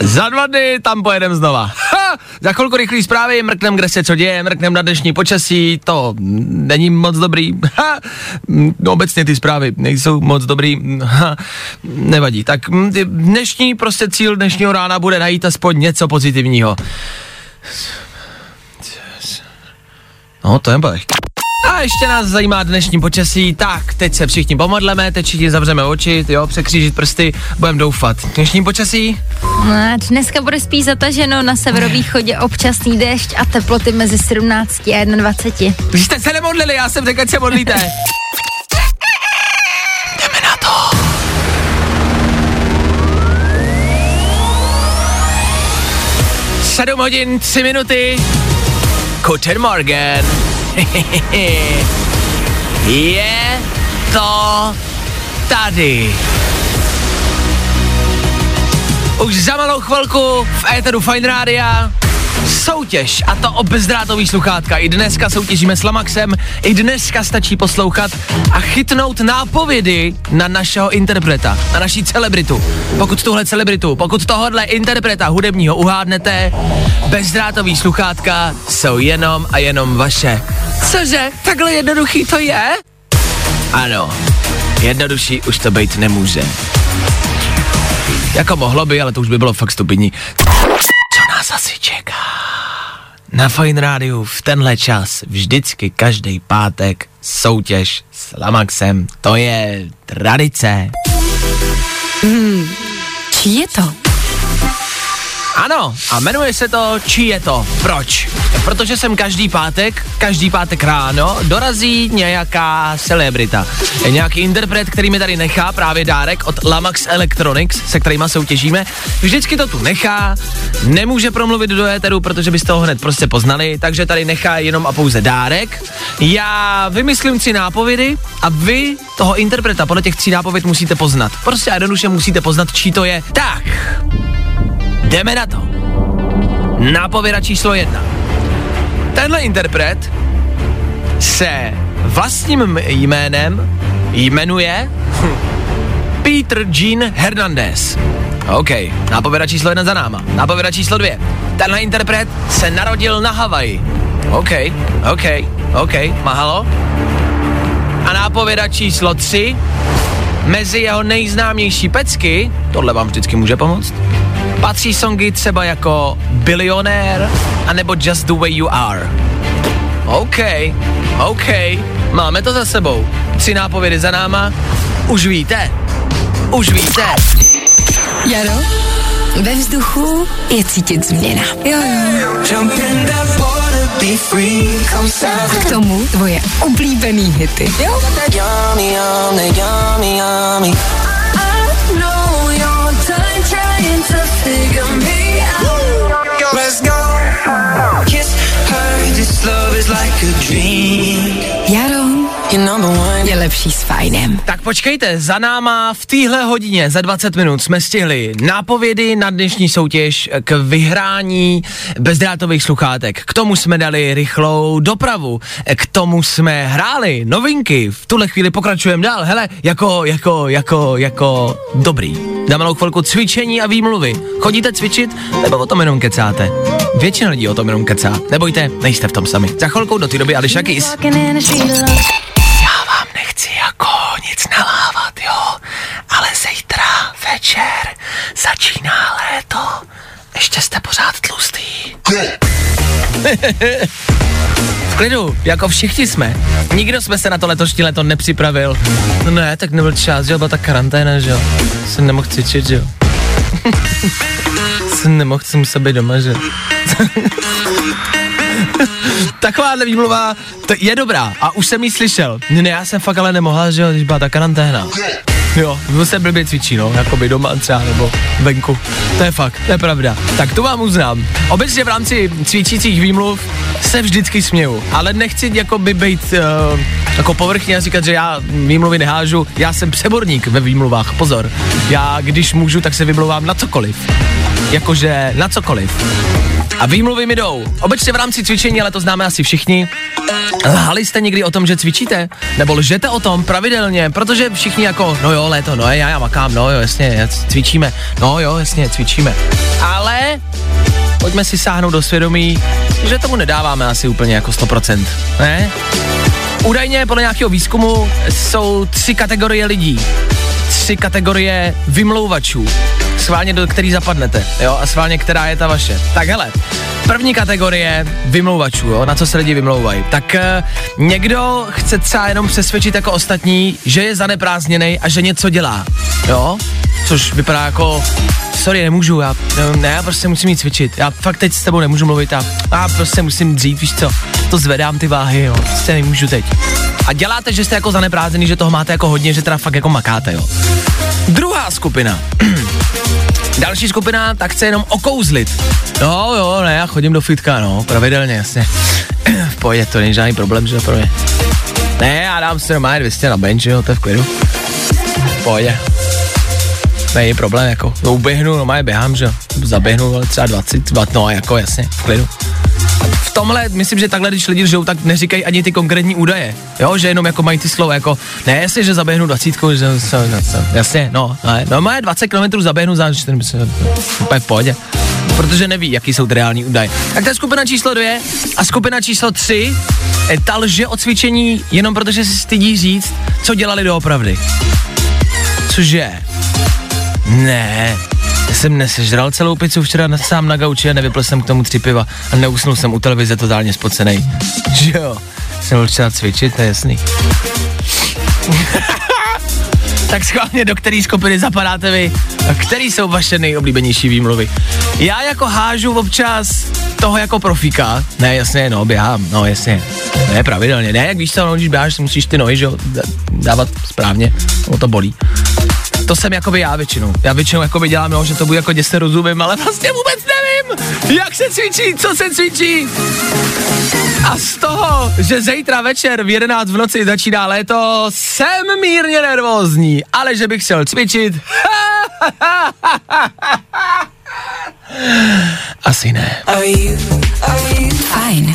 Za 0.00 0.28
dva 0.28 0.46
dny 0.46 0.78
tam 0.82 1.02
pojedem 1.02 1.34
znova. 1.34 1.70
Ha! 1.92 2.18
Za 2.40 2.52
chvilku 2.52 2.76
rychlý 2.76 3.02
zprávy, 3.02 3.42
mrknem, 3.42 3.76
kde 3.76 3.88
se 3.88 4.04
co 4.04 4.14
děje, 4.14 4.42
mrknem 4.42 4.72
na 4.72 4.82
dnešní 4.82 5.12
počasí, 5.12 5.80
to 5.84 6.14
není 6.18 6.90
moc 6.90 7.16
dobrý. 7.16 7.52
Ha! 7.74 8.00
No, 8.48 8.92
obecně 8.92 9.24
ty 9.24 9.36
zprávy 9.36 9.72
nejsou 9.76 10.20
moc 10.20 10.44
dobrý. 10.44 10.98
Ha! 11.02 11.36
Nevadí. 11.84 12.44
Tak 12.44 12.60
dnešní 13.04 13.74
prostě 13.74 14.08
cíl 14.10 14.36
dnešního 14.36 14.72
rána 14.72 14.98
bude 14.98 15.18
najít 15.18 15.44
aspoň 15.44 15.78
něco 15.78 16.08
pozitivního. 16.08 16.76
No, 20.44 20.58
to 20.58 20.70
je 20.70 20.78
bech. 20.78 21.02
A 21.70 21.80
ještě 21.80 22.08
nás 22.08 22.26
zajímá 22.26 22.62
dnešní 22.62 23.00
počasí, 23.00 23.54
tak 23.54 23.94
teď 23.94 24.14
se 24.14 24.26
všichni 24.26 24.56
pomodleme, 24.56 25.12
teď 25.12 25.26
všichni 25.26 25.50
zavřeme 25.50 25.84
oči, 25.84 26.24
jo, 26.28 26.46
překřížit 26.46 26.94
prsty, 26.94 27.32
budeme 27.58 27.78
doufat. 27.78 28.16
Dnešní 28.34 28.64
počasí? 28.64 29.20
No, 29.42 29.96
dneska 30.08 30.42
bude 30.42 30.60
spíš 30.60 30.84
zataženo 30.84 31.42
na 31.42 31.56
severovýchodě 31.56 32.38
občasný 32.38 32.98
déšť 32.98 33.34
a 33.36 33.44
teploty 33.44 33.92
mezi 33.92 34.18
17 34.18 34.88
a 34.88 35.04
21. 35.04 35.74
Vy 35.92 35.98
jste 35.98 36.20
se 36.20 36.32
nemodlili, 36.32 36.74
já 36.74 36.88
jsem 36.88 37.04
řekl, 37.04 37.22
se 37.28 37.38
modlíte. 37.38 37.74
Jdeme 40.20 40.40
na 40.42 40.56
to. 40.56 40.96
Sedm 46.62 46.98
hodin, 46.98 47.38
tři 47.38 47.62
minuty. 47.62 48.18
Guten 49.22 49.60
Morgen. 49.60 50.24
Je 52.86 53.60
to 54.12 54.74
tady. 55.48 56.14
Už 59.18 59.44
za 59.44 59.56
malou 59.56 59.80
chvilku 59.80 60.48
v 60.60 60.64
éteru 60.78 61.00
Fine 61.00 61.28
Rádia 61.28 61.92
soutěž 62.72 63.22
a 63.26 63.34
to 63.34 63.52
o 63.52 63.64
bezdrátový 63.64 64.26
sluchátka. 64.26 64.76
I 64.76 64.88
dneska 64.88 65.30
soutěžíme 65.30 65.76
s 65.76 65.82
Lamaxem, 65.82 66.34
i 66.62 66.74
dneska 66.74 67.24
stačí 67.24 67.56
poslouchat 67.56 68.10
a 68.52 68.60
chytnout 68.60 69.20
nápovědy 69.20 70.14
na 70.30 70.48
našeho 70.48 70.90
interpreta, 70.90 71.58
na 71.72 71.80
naší 71.80 72.04
celebritu. 72.04 72.62
Pokud 72.98 73.22
tuhle 73.22 73.46
celebritu, 73.46 73.96
pokud 73.96 74.26
tohohle 74.26 74.64
interpreta 74.64 75.28
hudebního 75.28 75.76
uhádnete, 75.76 76.52
bezdrátový 77.06 77.76
sluchátka 77.76 78.54
jsou 78.68 78.98
jenom 78.98 79.46
a 79.52 79.58
jenom 79.58 79.96
vaše. 79.96 80.42
Cože? 80.90 81.30
Takhle 81.44 81.72
jednoduchý 81.72 82.24
to 82.24 82.38
je? 82.38 82.72
Ano, 83.72 84.10
jednodušší 84.80 85.42
už 85.42 85.58
to 85.58 85.70
být 85.70 85.96
nemůže. 85.96 86.42
Jako 88.34 88.56
mohlo 88.56 88.86
by, 88.86 89.00
ale 89.00 89.12
to 89.12 89.20
už 89.20 89.28
by 89.28 89.38
bylo 89.38 89.52
fakt 89.52 89.72
stupidní. 89.72 90.12
Na 93.38 93.48
Fine 93.48 93.80
Rádiu 93.80 94.24
v 94.24 94.42
tenhle 94.42 94.76
čas 94.76 95.24
vždycky 95.26 95.90
každý 95.90 96.40
pátek 96.40 97.08
soutěž 97.22 98.04
s 98.12 98.34
Lamaxem. 98.38 99.06
To 99.20 99.36
je 99.36 99.88
tradice. 100.06 100.90
Hmm, 102.22 102.68
čí 103.30 103.54
je 103.54 103.68
to? 103.68 104.07
Ano, 105.58 105.94
a 106.10 106.20
jmenuje 106.20 106.52
se 106.52 106.68
to 106.68 106.98
Či 107.06 107.22
je 107.22 107.40
to. 107.40 107.66
Proč? 107.82 108.28
Protože 108.64 108.96
jsem 108.96 109.16
každý 109.16 109.48
pátek, 109.48 110.06
každý 110.18 110.50
pátek 110.50 110.84
ráno 110.84 111.36
dorazí 111.42 112.10
nějaká 112.12 112.96
celebrita. 112.98 113.66
Je 114.04 114.10
nějaký 114.10 114.40
interpret, 114.40 114.90
který 114.90 115.10
mi 115.10 115.18
tady 115.18 115.36
nechá 115.36 115.72
právě 115.72 116.04
dárek 116.04 116.46
od 116.46 116.64
Lamax 116.64 117.06
Electronics, 117.06 117.82
se 117.86 118.00
kterýma 118.00 118.28
soutěžíme. 118.28 118.86
Vždycky 119.20 119.56
to 119.56 119.66
tu 119.66 119.78
nechá, 119.78 120.36
nemůže 120.84 121.30
promluvit 121.30 121.70
do 121.70 121.86
éteru, 121.86 122.20
protože 122.20 122.50
byste 122.50 122.72
ho 122.72 122.80
hned 122.80 123.00
prostě 123.00 123.26
poznali, 123.26 123.78
takže 123.78 124.06
tady 124.06 124.24
nechá 124.24 124.58
jenom 124.58 124.86
a 124.86 124.92
pouze 124.92 125.20
dárek. 125.20 125.84
Já 126.20 126.88
vymyslím 126.88 127.38
tři 127.38 127.52
nápovědy 127.52 128.16
a 128.42 128.48
vy 128.48 128.96
toho 129.16 129.36
interpreta 129.36 129.86
podle 129.86 130.02
těch 130.02 130.16
tří 130.16 130.30
nápověd 130.30 130.64
musíte 130.64 130.94
poznat. 130.94 131.32
Prostě 131.44 131.70
jednoduše 131.70 132.08
musíte 132.08 132.40
poznat, 132.40 132.72
čí 132.72 132.92
to 132.92 133.04
je. 133.04 133.22
Tak, 133.32 133.62
Jdeme 135.08 135.34
na 135.34 135.46
to. 135.46 135.68
Nápověda 136.78 137.40
číslo 137.40 137.74
jedna. 137.74 138.02
Tenhle 139.14 139.40
interpret 139.40 140.12
se 141.18 141.74
vlastním 142.04 142.78
jménem 142.86 143.78
jmenuje 144.12 144.90
Peter 146.22 146.66
Jean 146.70 147.12
Hernandez. 147.16 147.98
OK, 148.56 148.70
nápověda 149.10 149.46
číslo 149.46 149.70
jedna 149.70 149.84
za 149.84 149.94
náma. 149.94 150.22
Nápověda 150.34 150.70
číslo 150.70 150.98
dvě. 150.98 151.18
Tenhle 151.56 151.80
interpret 151.80 152.28
se 152.50 152.70
narodil 152.70 153.20
na 153.20 153.30
Havaji. 153.30 153.80
OK, 154.30 154.50
OK, 155.12 155.24
OK, 155.82 155.94
mahalo. 156.24 156.66
A 158.04 158.12
nápověda 158.12 158.68
číslo 158.68 159.14
tři. 159.14 159.56
Mezi 160.44 160.78
jeho 160.78 161.02
nejznámější 161.02 161.88
pecky, 161.88 162.50
tohle 162.72 162.92
vám 162.92 163.06
vždycky 163.06 163.36
může 163.36 163.56
pomoct, 163.56 163.94
patří 164.60 164.94
songy 164.94 165.32
třeba 165.32 165.64
jako 165.64 166.18
Billionaire 166.30 167.28
anebo 167.66 167.94
Just 168.00 168.26
the 168.26 168.32
Way 168.32 168.52
You 168.52 168.68
Are. 168.70 169.10
OK, 170.06 170.38
OK, 171.26 171.46
máme 172.12 172.42
to 172.42 172.52
za 172.52 172.64
sebou. 172.64 173.06
Tři 173.38 173.54
nápovědy 173.54 173.98
za 173.98 174.10
náma. 174.10 174.52
Už 175.08 175.26
víte? 175.26 175.70
Už 176.50 176.72
víte? 176.72 177.02
Jaro, 178.32 178.60
ve 179.42 179.54
vzduchu 179.54 180.26
je 180.50 180.64
cítit 180.64 181.06
změna. 181.06 181.42
Jo, 181.64 181.78
jo. 182.20 182.28
K 185.60 185.68
tomu 185.68 186.06
tvoje 186.06 186.40
oblíbený 186.60 187.32
hity. 187.32 187.72
Jo? 187.84 188.00
Jaro 201.68 202.08
je 203.24 203.36
lepší 203.36 203.72
s 203.72 203.82
fajnem. 203.82 204.40
Tak 204.44 204.62
počkejte, 204.62 205.20
za 205.20 205.38
náma 205.38 205.94
v 205.94 206.06
téhle 206.06 206.44
hodině 206.44 206.90
za 206.90 207.00
20 207.00 207.36
minut 207.36 207.62
jsme 207.62 207.80
stihli 207.80 208.32
nápovědy 208.40 209.16
na 209.16 209.30
dnešní 209.30 209.68
soutěž 209.68 210.30
k 210.44 210.50
vyhrání 210.52 211.62
bezdrátových 211.98 212.62
sluchátek. 212.62 213.22
K 213.24 213.34
tomu 213.34 213.56
jsme 213.56 213.78
dali 213.78 214.14
rychlou 214.14 214.80
dopravu. 214.80 215.40
K 215.76 215.86
tomu 215.86 216.22
jsme 216.22 216.66
hráli 216.66 217.24
novinky. 217.24 217.90
V 217.90 218.06
tuhle 218.06 218.28
chvíli 218.28 218.50
pokračujeme 218.50 219.02
dál. 219.02 219.24
Hele, 219.24 219.48
jako, 219.62 220.04
jako, 220.04 220.48
jako, 220.48 220.96
jako 220.96 221.58
dobrý. 221.74 222.37
Dá 222.48 222.58
malou 222.58 222.74
chvilku 222.74 223.02
cvičení 223.02 223.60
a 223.60 223.66
výmluvy. 223.66 224.12
Chodíte 224.40 224.72
cvičit 224.72 225.10
nebo 225.42 225.58
o 225.58 225.66
tom 225.66 225.80
jenom 225.80 226.00
kecáte? 226.00 226.50
Většina 227.00 227.30
lidí 227.30 227.48
o 227.48 227.54
tom 227.54 227.68
jenom 227.68 227.84
kecá. 227.84 228.20
Nebojte, 228.30 228.68
nejste 228.82 229.08
v 229.08 229.12
tom 229.12 229.26
sami. 229.26 229.48
Za 229.60 229.68
chvilku 229.68 229.98
do 229.98 230.08
té 230.08 230.18
doby 230.18 230.34
Keys 230.64 230.96
nechci 233.14 233.48
jako 233.66 233.88
nic 234.30 234.46
nalávat, 234.58 235.20
jo, 235.26 235.58
ale 236.08 236.28
zítra 236.34 237.12
večer 237.32 237.94
začíná 238.42 239.16
léto. 239.16 239.58
Ještě 240.38 240.60
jste 240.60 240.80
pořád 240.80 241.20
tlustý. 241.20 241.60
v 244.90 244.96
klidu, 244.96 245.36
jako 245.44 245.68
všichni 245.68 246.06
jsme. 246.06 246.36
Nikdo 246.74 247.00
jsme 247.00 247.18
se 247.18 247.30
na 247.30 247.38
to 247.38 247.46
letošní 247.46 247.84
léto 247.84 248.02
nepřipravil. 248.02 248.78
No 249.24 249.30
ne, 249.30 249.56
tak 249.56 249.70
nebyl 249.70 249.92
čas, 249.92 250.26
že 250.26 250.32
jo, 250.32 250.38
byla 250.38 250.48
ta 250.48 250.58
karanténa, 250.58 251.18
že 251.18 251.30
jo. 251.30 251.40
Jsem 251.88 252.06
nemohl 252.06 252.26
cvičit, 252.26 252.66
že 252.66 252.74
jo. 252.74 252.82
jsem 254.94 255.18
nemohl, 255.18 255.42
jsem 255.44 255.60
musel 255.60 255.80
být 255.82 255.92
doma, 255.92 256.18
že 256.20 256.34
Takováhle 259.40 259.84
výmluva 259.84 260.34
je 260.78 260.96
dobrá 260.96 261.32
a 261.40 261.56
už 261.56 261.66
jsem 261.66 261.84
ji 261.84 261.90
slyšel. 261.90 262.38
Ne, 262.50 262.68
já 262.68 262.84
jsem 262.84 263.00
fakt 263.00 263.18
ale 263.18 263.32
nemohla, 263.32 263.70
že 263.70 263.82
jo, 263.82 263.90
když 263.90 264.04
byla 264.04 264.18
ta 264.18 264.28
karanténa. 264.28 264.86
Jo, 265.56 265.80
byl 265.90 266.06
jsem 266.06 266.22
blbě 266.22 266.44
cvičí, 266.44 266.76
no, 266.76 266.92
jako 266.94 267.16
by 267.16 267.28
doma 267.28 267.56
třeba 267.56 267.78
nebo 267.78 268.10
venku. 268.40 268.78
To 269.18 269.24
je 269.24 269.30
fakt, 269.30 269.60
to 269.66 269.72
je 269.72 269.78
pravda. 269.78 270.16
Tak 270.36 270.54
to 270.54 270.62
vám 270.62 270.80
uznám. 270.80 271.26
Obecně 271.48 271.84
v 271.84 271.88
rámci 271.88 272.30
cvičících 272.44 273.00
výmluv 273.00 273.40
se 273.80 274.02
vždycky 274.02 274.42
směju, 274.42 274.82
ale 274.92 275.12
nechci 275.12 275.50
jako 275.54 275.78
by 275.78 275.94
být 275.94 276.34
uh, 276.72 276.80
jako 277.16 277.34
povrchně 277.34 277.76
a 277.76 277.80
říkat, 277.80 278.04
že 278.04 278.12
já 278.12 278.40
výmluvy 278.66 278.98
nehážu, 278.98 279.46
já 279.56 279.72
jsem 279.72 279.90
přeborník 279.90 280.46
ve 280.46 280.60
výmluvách, 280.60 281.12
pozor. 281.14 281.50
Já 281.90 282.18
když 282.20 282.54
můžu, 282.54 282.80
tak 282.80 282.94
se 282.94 283.04
vymlouvám 283.04 283.46
na 283.46 283.54
cokoliv. 283.54 283.96
Jakože 284.70 285.32
na 285.34 285.48
cokoliv. 285.48 285.90
A 286.78 286.86
výmluvy 286.86 287.26
mi 287.26 287.36
jdou. 287.36 287.64
Obecně 287.80 288.12
v 288.12 288.16
rámci 288.16 288.44
cvičení, 288.44 288.80
ale 288.80 288.90
to 288.90 289.00
známe 289.00 289.24
asi 289.24 289.42
všichni. 289.42 289.88
Lhali 290.66 291.04
jste 291.04 291.20
někdy 291.20 291.44
o 291.44 291.50
tom, 291.50 291.66
že 291.66 291.76
cvičíte? 291.76 292.28
Nebo 292.58 292.74
lžete 292.74 293.08
o 293.08 293.20
tom 293.20 293.44
pravidelně? 293.44 294.10
Protože 294.10 294.50
všichni 294.50 294.84
jako, 294.84 295.18
no 295.22 295.32
jo, 295.32 295.48
léto, 295.48 295.76
no 295.76 295.92
já, 295.92 296.08
já 296.08 296.18
makám, 296.18 296.54
no 296.54 296.70
jo, 296.70 296.80
jasně, 296.80 297.28
cvičíme. 297.48 297.92
No 298.20 298.40
jo, 298.40 298.56
jasně, 298.58 298.88
cvičíme. 298.88 299.34
Ale 299.82 300.40
pojďme 301.20 301.44
si 301.44 301.58
sáhnout 301.58 301.90
do 301.90 302.02
svědomí, 302.02 302.62
že 303.04 303.18
tomu 303.18 303.36
nedáváme 303.36 303.86
asi 303.86 304.08
úplně 304.08 304.34
jako 304.34 304.50
100%, 304.50 305.06
ne? 305.40 305.70
Údajně 306.64 307.06
podle 307.06 307.22
nějakého 307.22 307.50
výzkumu 307.50 308.10
jsou 308.30 308.86
tři 308.90 309.14
kategorie 309.14 309.66
lidí. 309.66 310.00
Tři 310.68 310.96
kategorie 310.96 311.74
vymlouvačů. 311.88 312.66
Sválně 313.18 313.52
do 313.52 313.66
který 313.66 313.92
zapadnete, 313.92 314.46
jo, 314.60 314.78
a 314.80 314.86
sválně 314.86 315.18
která 315.18 315.46
je 315.46 315.56
ta 315.56 315.66
vaše. 315.66 316.00
Tak 316.14 316.28
hele, 316.28 316.52
první 317.06 317.34
kategorie 317.34 318.06
vymlouvačů, 318.24 318.86
jo, 318.88 319.04
na 319.04 319.14
co 319.14 319.26
se 319.26 319.38
lidi 319.38 319.54
vymlouvají. 319.54 320.04
Tak 320.10 320.34
e, 320.34 320.62
někdo 320.98 321.66
chce 321.70 321.98
třeba 321.98 322.28
jenom 322.28 322.48
přesvědčit 322.48 322.94
jako 322.94 323.12
ostatní, 323.12 323.78
že 323.86 324.02
je 324.02 324.16
zaneprázdněný 324.16 324.98
a 324.98 325.08
že 325.08 325.22
něco 325.22 325.50
dělá, 325.50 325.84
jo, 326.28 326.58
což 327.08 327.34
vypadá 327.34 327.64
jako 327.64 328.02
sorry, 328.58 328.82
nemůžu, 328.82 329.20
já, 329.20 329.34
ne, 329.76 329.88
já 329.88 330.02
prostě 330.02 330.28
musím 330.28 330.48
jít 330.48 330.56
cvičit, 330.56 330.98
já 330.98 331.10
fakt 331.10 331.36
teď 331.36 331.52
s 331.52 331.64
tebou 331.64 331.80
nemůžu 331.80 332.06
mluvit 332.06 332.32
a 332.32 332.44
já 332.72 332.88
prostě 332.88 333.22
musím 333.22 333.56
dřít, 333.56 333.80
víš 333.80 333.94
co, 333.94 334.10
to 334.50 334.58
zvedám 334.58 334.98
ty 334.98 335.06
váhy, 335.06 335.42
jo, 335.42 335.54
prostě 335.54 335.92
nemůžu 335.92 336.26
teď. 336.26 336.44
A 337.06 337.12
děláte, 337.12 337.52
že 337.52 337.64
jste 337.64 337.74
jako 337.74 337.92
zaneprázdněný, 337.92 338.46
že 338.46 338.56
toho 338.56 338.70
máte 338.70 338.92
jako 338.92 339.08
hodně, 339.08 339.32
že 339.32 339.42
teda 339.42 339.58
fakt 339.58 339.74
jako 339.74 339.88
makáte, 339.88 340.32
jo. 340.32 340.44
Druhá 341.28 341.70
skupina. 341.70 342.18
Další 343.58 343.88
skupina, 343.88 344.34
tak 344.34 344.52
chce 344.52 344.66
jenom 344.66 344.84
okouzlit. 344.88 345.62
No 346.00 346.34
jo, 346.36 346.60
ne, 346.64 346.74
já 346.74 346.86
chodím 346.86 347.12
do 347.12 347.20
fitka, 347.20 347.60
no, 347.60 347.84
pravidelně, 347.84 348.34
jasně. 348.34 348.66
v 349.50 349.56
pohodě, 349.56 349.86
to 349.86 349.98
není 349.98 350.14
žádný 350.14 350.34
problém, 350.34 350.66
že 350.66 350.80
pro 350.80 350.96
mě. 350.96 351.10
Ne, 352.00 352.22
já 352.22 352.40
dám 352.40 352.58
si 352.60 352.72
normálně 352.72 353.00
200 353.00 353.28
na 353.28 353.36
bench, 353.36 353.66
jo, 353.66 353.82
to 353.82 353.90
je 353.90 353.94
v 353.94 353.98
klidu. 353.98 354.26
V 355.40 355.44
pohodě 355.44 355.78
není 357.18 357.34
problém, 357.34 357.68
jako, 357.68 357.94
no 358.04 358.14
uběhnu, 358.14 358.56
no 358.56 358.64
má 358.64 358.82
běhám, 358.82 359.16
že 359.16 359.32
zaběhnu, 359.64 360.14
ale 360.14 360.26
třeba 360.26 360.46
20, 360.46 360.84
20, 360.92 361.14
no 361.14 361.30
jako 361.30 361.58
jasně, 361.58 361.88
v 361.90 362.02
klidu. 362.02 362.28
V 363.22 363.30
tomhle, 363.30 363.68
myslím, 363.68 363.98
že 363.98 364.08
takhle, 364.08 364.30
když 364.30 364.48
lidi 364.48 364.66
žijou, 364.66 364.84
tak 364.84 365.04
neříkají 365.04 365.44
ani 365.44 365.62
ty 365.62 365.72
konkrétní 365.72 366.14
údaje, 366.14 366.54
jo, 366.80 366.98
že 366.98 367.08
jenom 367.08 367.26
jako 367.26 367.42
mají 367.42 367.58
ty 367.58 367.68
slova, 367.68 367.94
jako, 367.94 368.18
ne, 368.46 368.56
jestli, 368.56 368.84
že 368.84 368.94
zaběhnu 368.94 369.26
20, 369.26 369.54
že, 369.74 369.86
jasně, 370.72 371.10
no, 371.12 371.36
ne, 371.44 371.64
no 371.70 371.80
má 371.80 372.00
20 372.00 372.28
km 372.28 372.60
zaběhnu 372.60 372.96
za 372.96 373.14
4, 373.14 373.38
úplně 374.20 374.40
v 374.40 374.46
pohodě 374.46 374.76
protože 375.36 375.68
neví, 375.68 375.90
jaký 375.90 376.14
jsou 376.14 376.26
ty 376.26 376.34
reální 376.34 376.64
údaje. 376.64 376.90
Tak 377.14 377.24
to 377.24 377.30
je 377.30 377.34
skupina 377.34 377.64
číslo 377.64 377.94
dvě 377.94 378.20
a 378.56 378.64
skupina 378.64 379.00
číslo 379.00 379.30
tři, 379.30 379.76
ta 380.44 380.56
lže 380.56 380.86
o 380.86 380.96
cvičení 380.96 381.64
jenom 381.72 381.94
protože 381.94 382.24
si 382.24 382.36
stydí 382.36 382.76
říct, 382.76 383.14
co 383.42 383.54
dělali 383.54 383.84
doopravdy. 383.84 384.38
Cože? 385.74 386.27
Ne, 387.28 387.96
já 388.48 388.54
jsem 388.54 388.78
nesežral 388.78 389.30
celou 389.30 389.56
pizzu 389.56 389.82
včera 389.82 390.06
na, 390.06 390.18
sám 390.18 390.48
na 390.48 390.56
gauči 390.56 390.90
a 390.90 390.92
nevypil 390.92 391.24
jsem 391.24 391.42
k 391.42 391.46
tomu 391.46 391.62
tři 391.62 391.78
piva 391.78 392.06
a 392.32 392.36
neusnul 392.36 392.76
jsem 392.76 392.94
u 392.94 393.00
televize 393.00 393.36
totálně 393.36 393.72
spocený. 393.72 394.30
Že 394.74 394.92
jo, 394.98 395.16
jsem 395.60 395.78
byl 395.78 396.10
cvičit, 396.10 396.54
to 396.54 396.62
je 396.62 396.68
jasný. 396.68 396.98
tak 400.10 400.24
schválně 400.24 400.64
do 400.64 400.74
který 400.74 401.02
skupiny 401.02 401.38
zapadáte 401.38 401.90
vy 401.90 402.12
a 402.50 402.54
který 402.54 402.90
jsou 402.90 403.08
vaše 403.08 403.38
nejoblíbenější 403.38 404.08
výmluvy. 404.08 404.50
Já 404.98 405.22
jako 405.22 405.46
hážu 405.46 405.92
občas 405.98 406.66
toho 407.00 407.18
jako 407.18 407.38
profíka, 407.38 408.04
ne 408.18 408.34
jasně, 408.34 408.70
no 408.70 408.84
běhám, 408.84 409.26
no 409.30 409.44
jasně, 409.44 409.82
ne 410.32 410.44
pravidelně, 410.44 410.92
ne, 410.92 411.06
jak 411.06 411.16
víš 411.16 411.32
co, 411.32 411.46
no, 411.46 411.54
když 411.54 411.68
běháš, 411.68 411.98
musíš 411.98 412.26
ty 412.26 412.38
nohy, 412.38 412.56
že 412.56 412.64
jo, 412.64 412.76
dávat 413.30 413.68
správně, 413.84 414.32
o 414.68 414.78
to 414.78 414.88
bolí 414.88 415.14
to 416.08 416.16
jsem 416.16 416.32
jakoby 416.32 416.60
já 416.60 416.76
většinou. 416.76 417.12
Já 417.22 417.32
většinou 417.32 417.62
jakoby 417.62 417.88
dělám, 417.88 418.12
jo, 418.12 418.24
že 418.24 418.34
to 418.34 418.46
bude 418.46 418.56
jako 418.56 418.72
děsně 418.72 418.98
rozumím, 418.98 419.42
ale 419.42 419.56
vlastně 419.56 419.90
vůbec 419.92 420.18
nevím, 420.24 420.66
jak 421.18 421.34
se 421.34 421.44
cvičí, 421.50 421.94
co 421.94 422.14
se 422.16 422.30
cvičí. 422.30 422.88
A 424.24 424.36
z 424.38 424.56
toho, 424.56 425.12
že 425.18 425.42
zítra 425.42 425.82
večer 425.82 426.22
v 426.24 426.28
11 426.28 426.70
v 426.70 426.76
noci 426.76 427.04
začíná 427.04 427.46
léto, 427.46 428.06
jsem 428.10 428.80
mírně 428.80 429.22
nervózní, 429.22 430.04
ale 430.12 430.36
že 430.36 430.48
bych 430.48 430.64
chtěl 430.64 430.84
cvičit, 430.84 431.34
asi 435.84 436.12
ne. 436.12 436.42
Fajn. 438.08 438.54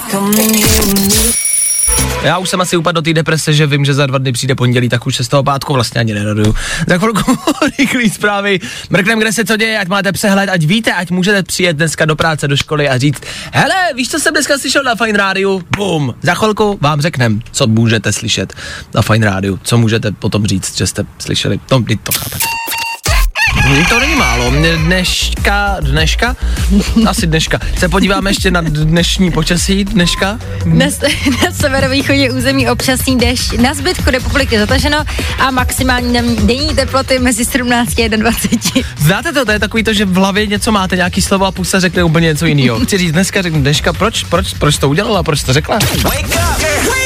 Já 2.24 2.38
už 2.38 2.50
jsem 2.50 2.62
asi 2.62 2.78
upadl 2.78 2.96
do 2.96 3.02
té 3.02 3.14
deprese, 3.14 3.54
že 3.54 3.68
vím, 3.68 3.86
že 3.86 3.94
za 3.94 4.06
dva 4.06 4.18
dny 4.18 4.32
přijde 4.32 4.56
pondělí, 4.56 4.90
tak 4.90 5.08
už 5.08 5.16
se 5.16 5.24
z 5.24 5.28
toho 5.28 5.44
pátku 5.44 5.74
vlastně 5.74 6.00
ani 6.00 6.14
neraduju. 6.14 6.56
Za 6.88 6.98
chvilku 6.98 7.38
rychlý 7.80 8.10
zprávy. 8.10 8.60
Mrknem, 8.90 9.20
kde 9.20 9.34
se 9.34 9.46
co 9.46 9.58
děje, 9.58 9.80
ať 9.80 9.88
máte 9.88 10.12
přehled, 10.12 10.50
ať 10.50 10.64
víte, 10.64 10.94
ať 10.94 11.12
můžete 11.12 11.44
přijet 11.44 11.78
dneska 11.78 12.06
do 12.06 12.16
práce, 12.16 12.48
do 12.48 12.58
školy 12.58 12.90
a 12.90 12.98
říct, 12.98 13.22
hele, 13.52 13.76
víš, 13.96 14.10
co 14.10 14.20
jsem 14.20 14.34
dneska 14.34 14.58
slyšel 14.58 14.84
na 14.84 14.96
Fine 14.96 15.18
Rádiu? 15.18 15.64
Bum. 15.78 16.16
Za 16.22 16.34
chvilku 16.36 16.78
vám 16.82 17.02
řeknem, 17.02 17.42
co 17.52 17.68
můžete 17.68 18.14
slyšet 18.14 18.54
na 18.94 19.02
Fine 19.02 19.26
Rádiu, 19.26 19.60
co 19.64 19.78
můžete 19.78 20.12
potom 20.12 20.46
říct, 20.46 20.78
že 20.78 20.88
jste 20.88 21.06
slyšeli. 21.20 21.60
To, 21.66 21.84
to 22.04 22.12
chápete. 22.12 22.46
Hmm, 23.64 23.86
to 23.86 24.00
není 24.00 24.16
málo. 24.16 24.52
Dneška, 24.78 25.78
dneška? 25.82 26.36
Asi 27.08 27.28
dneška. 27.28 27.60
Se 27.78 27.90
podíváme 27.90 28.30
ještě 28.30 28.52
na 28.52 28.62
dnešní 28.62 29.32
počasí 29.32 29.84
dneška? 29.84 30.40
Na, 30.66 30.86
na 31.46 31.52
severovýchodě 31.52 32.32
území 32.32 32.70
občasný 32.70 33.18
dešť, 33.18 33.54
na 33.54 33.74
zbytku 33.74 34.10
republiky 34.12 34.60
zataženo 34.60 34.98
a 35.40 35.52
maximální 35.52 36.14
denní 36.44 36.76
teploty 36.76 37.20
mezi 37.20 37.46
17 37.46 38.00
a 38.00 38.08
21. 38.08 38.90
Znáte 38.98 39.34
to? 39.34 39.46
To 39.46 39.52
je 39.52 39.60
takový 39.60 39.84
to, 39.84 39.94
že 39.94 40.06
v 40.06 40.16
hlavě 40.16 40.48
něco 40.48 40.72
máte, 40.72 40.96
nějaký 40.96 41.22
slovo 41.22 41.46
a 41.46 41.52
pusa 41.52 41.80
řekne 41.80 42.04
úplně 42.04 42.28
něco 42.28 42.46
jiného. 42.46 42.80
Chci 42.80 42.98
říct 42.98 43.12
dneska, 43.12 43.42
řeknu 43.42 43.60
dneška, 43.60 43.94
proč, 43.94 44.24
proč, 44.24 44.54
proč 44.54 44.78
to 44.78 44.90
udělala, 44.90 45.24
proč 45.24 45.44
to 45.44 45.54
řekla? 45.54 45.80
Wake 46.04 46.28
up! 46.28 47.03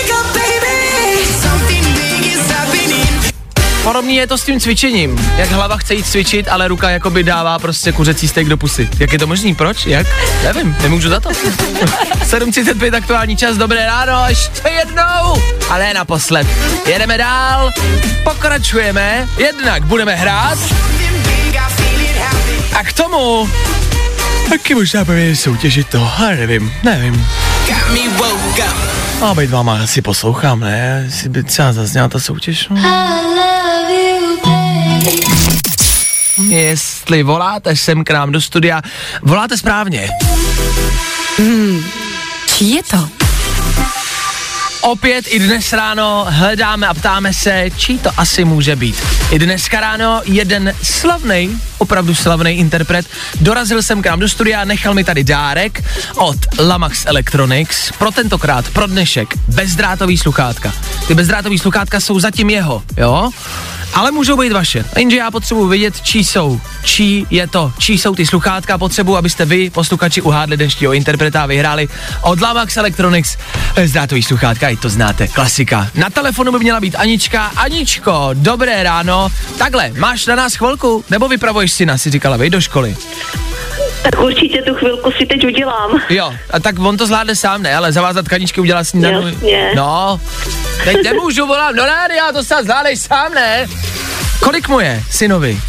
Podobně 3.87 4.19
je 4.19 4.27
to 4.27 4.37
s 4.37 4.43
tím 4.43 4.59
cvičením. 4.59 5.31
Jak 5.37 5.51
hlava 5.51 5.77
chce 5.77 5.95
jít 5.95 6.07
cvičit, 6.07 6.47
ale 6.47 6.67
ruka 6.67 6.89
jakoby 6.89 7.23
dává 7.23 7.59
prostě 7.59 7.91
kuřecí 7.91 8.27
steak 8.27 8.47
do 8.47 8.57
pusy. 8.57 8.89
Jak 8.99 9.13
je 9.13 9.19
to 9.19 9.27
možný? 9.27 9.55
Proč? 9.55 9.85
Jak? 9.85 10.07
Nevím, 10.43 10.77
nemůžu 10.81 11.09
za 11.09 11.19
to. 11.19 11.29
7.35 11.29 12.95
aktuální 12.95 13.37
čas, 13.37 13.57
dobré 13.57 13.85
ráno, 13.85 14.25
ještě 14.29 14.69
jednou, 14.69 15.43
ale 15.69 15.79
ne 15.79 15.93
naposled. 15.93 16.47
Jedeme 16.87 17.17
dál, 17.17 17.71
pokračujeme, 18.23 19.27
jednak 19.37 19.85
budeme 19.85 20.15
hrát 20.15 20.59
a 22.73 22.83
k 22.83 22.93
tomu 22.93 23.49
taky 24.49 24.75
možná 24.75 25.03
budeme 25.03 25.35
soutěžit 25.35 25.89
to, 25.89 26.11
ale 26.17 26.35
nevím, 26.35 26.73
nevím. 26.83 27.27
A 29.21 29.33
být 29.33 29.49
váma 29.49 29.79
asi 29.83 30.01
poslouchám, 30.01 30.59
ne? 30.59 31.01
Jestli 31.05 31.29
by 31.29 31.43
třeba 31.43 31.73
zazněla 31.73 32.07
ta 32.07 32.19
soutěž. 32.19 32.67
No. 32.69 33.56
Jestli 36.47 37.23
voláte 37.23 37.75
sem 37.75 38.03
k 38.03 38.11
nám 38.11 38.31
do 38.31 38.41
studia, 38.41 38.81
voláte 39.21 39.57
správně. 39.57 40.09
Hmm, 41.37 41.83
čí 42.57 42.75
je 42.75 42.83
to? 42.83 43.09
Opět 44.81 45.25
i 45.27 45.39
dnes 45.39 45.73
ráno 45.73 46.25
hledáme 46.29 46.87
a 46.87 46.93
ptáme 46.93 47.33
se, 47.33 47.65
čí 47.77 47.99
to 47.99 48.09
asi 48.17 48.45
může 48.45 48.75
být. 48.75 49.03
I 49.31 49.39
dneska 49.39 49.79
ráno 49.79 50.21
jeden 50.25 50.73
slavný, 50.83 51.61
opravdu 51.77 52.15
slavný 52.15 52.51
interpret 52.51 53.05
dorazil 53.41 53.83
jsem 53.83 54.01
k 54.01 54.05
nám 54.05 54.19
do 54.19 54.29
studia 54.29 54.61
a 54.61 54.65
nechal 54.65 54.93
mi 54.93 55.03
tady 55.03 55.23
dárek 55.23 55.83
od 56.15 56.37
Lamax 56.59 57.05
Electronics 57.05 57.91
pro 57.97 58.11
tentokrát, 58.11 58.69
pro 58.69 58.87
dnešek, 58.87 59.33
bezdrátový 59.47 60.17
sluchátka. 60.17 60.73
Ty 61.07 61.15
bezdrátový 61.15 61.59
sluchátka 61.59 61.99
jsou 61.99 62.19
zatím 62.19 62.49
jeho, 62.49 62.83
jo? 62.97 63.31
Ale 63.93 64.11
můžou 64.11 64.37
být 64.37 64.51
vaše. 64.51 64.85
Jenže 64.97 65.17
já 65.17 65.31
potřebuji 65.31 65.67
vědět, 65.67 66.01
čí 66.01 66.23
jsou, 66.23 66.61
čí 66.83 67.27
je 67.29 67.47
to, 67.47 67.73
čí 67.77 67.97
jsou 67.97 68.15
ty 68.15 68.25
sluchátka, 68.25 68.77
potřebuji, 68.77 69.17
abyste 69.17 69.45
vy, 69.45 69.69
posluchači, 69.69 70.21
uhádli 70.21 70.57
dnešního 70.57 70.93
interpreta 70.93 71.43
a 71.43 71.45
vyhráli 71.45 71.89
od 72.21 72.41
Lamax 72.41 72.77
Electronics 72.77 73.37
zdrátový 73.85 74.23
sluchátka, 74.23 74.69
i 74.69 74.77
to 74.77 74.89
znáte, 74.89 75.27
klasika. 75.27 75.89
Na 75.95 76.09
telefonu 76.09 76.51
by 76.51 76.59
měla 76.59 76.79
být 76.79 76.95
Anička. 76.95 77.51
Aničko, 77.55 78.29
dobré 78.33 78.83
ráno. 78.83 79.29
Takhle, 79.57 79.91
máš 79.97 80.25
na 80.25 80.35
nás 80.35 80.55
chvilku, 80.55 81.05
nebo 81.09 81.27
vypravuješ 81.27 81.71
si 81.71 81.85
nás, 81.85 82.01
si 82.01 82.11
říkala, 82.11 82.37
vej 82.37 82.49
do 82.49 82.61
školy. 82.61 82.97
Tak 84.03 84.19
určitě 84.19 84.61
tu 84.61 84.73
chvilku 84.75 85.11
si 85.11 85.25
teď 85.25 85.45
udělám. 85.45 86.01
Jo, 86.09 86.33
a 86.51 86.59
tak 86.59 86.79
on 86.79 86.97
to 86.97 87.05
zvládne 87.07 87.35
sám, 87.35 87.63
ne, 87.63 87.75
ale 87.75 87.91
zavázat 87.91 88.27
kaničky 88.27 88.61
udělá 88.61 88.83
snídanu. 88.83 89.27
Jasně. 89.27 89.71
No, 89.75 90.19
Teď 90.83 91.03
nemůžu 91.03 91.45
volat 91.47 91.75
do 91.75 91.85
rádia, 91.85 92.31
to 92.31 92.43
se 92.43 92.55
zvládneš 92.63 92.99
sám, 92.99 93.33
ne? 93.33 93.67
Kolik 94.39 94.67
mu 94.69 94.79
je, 94.79 95.03
synovi? 95.11 95.59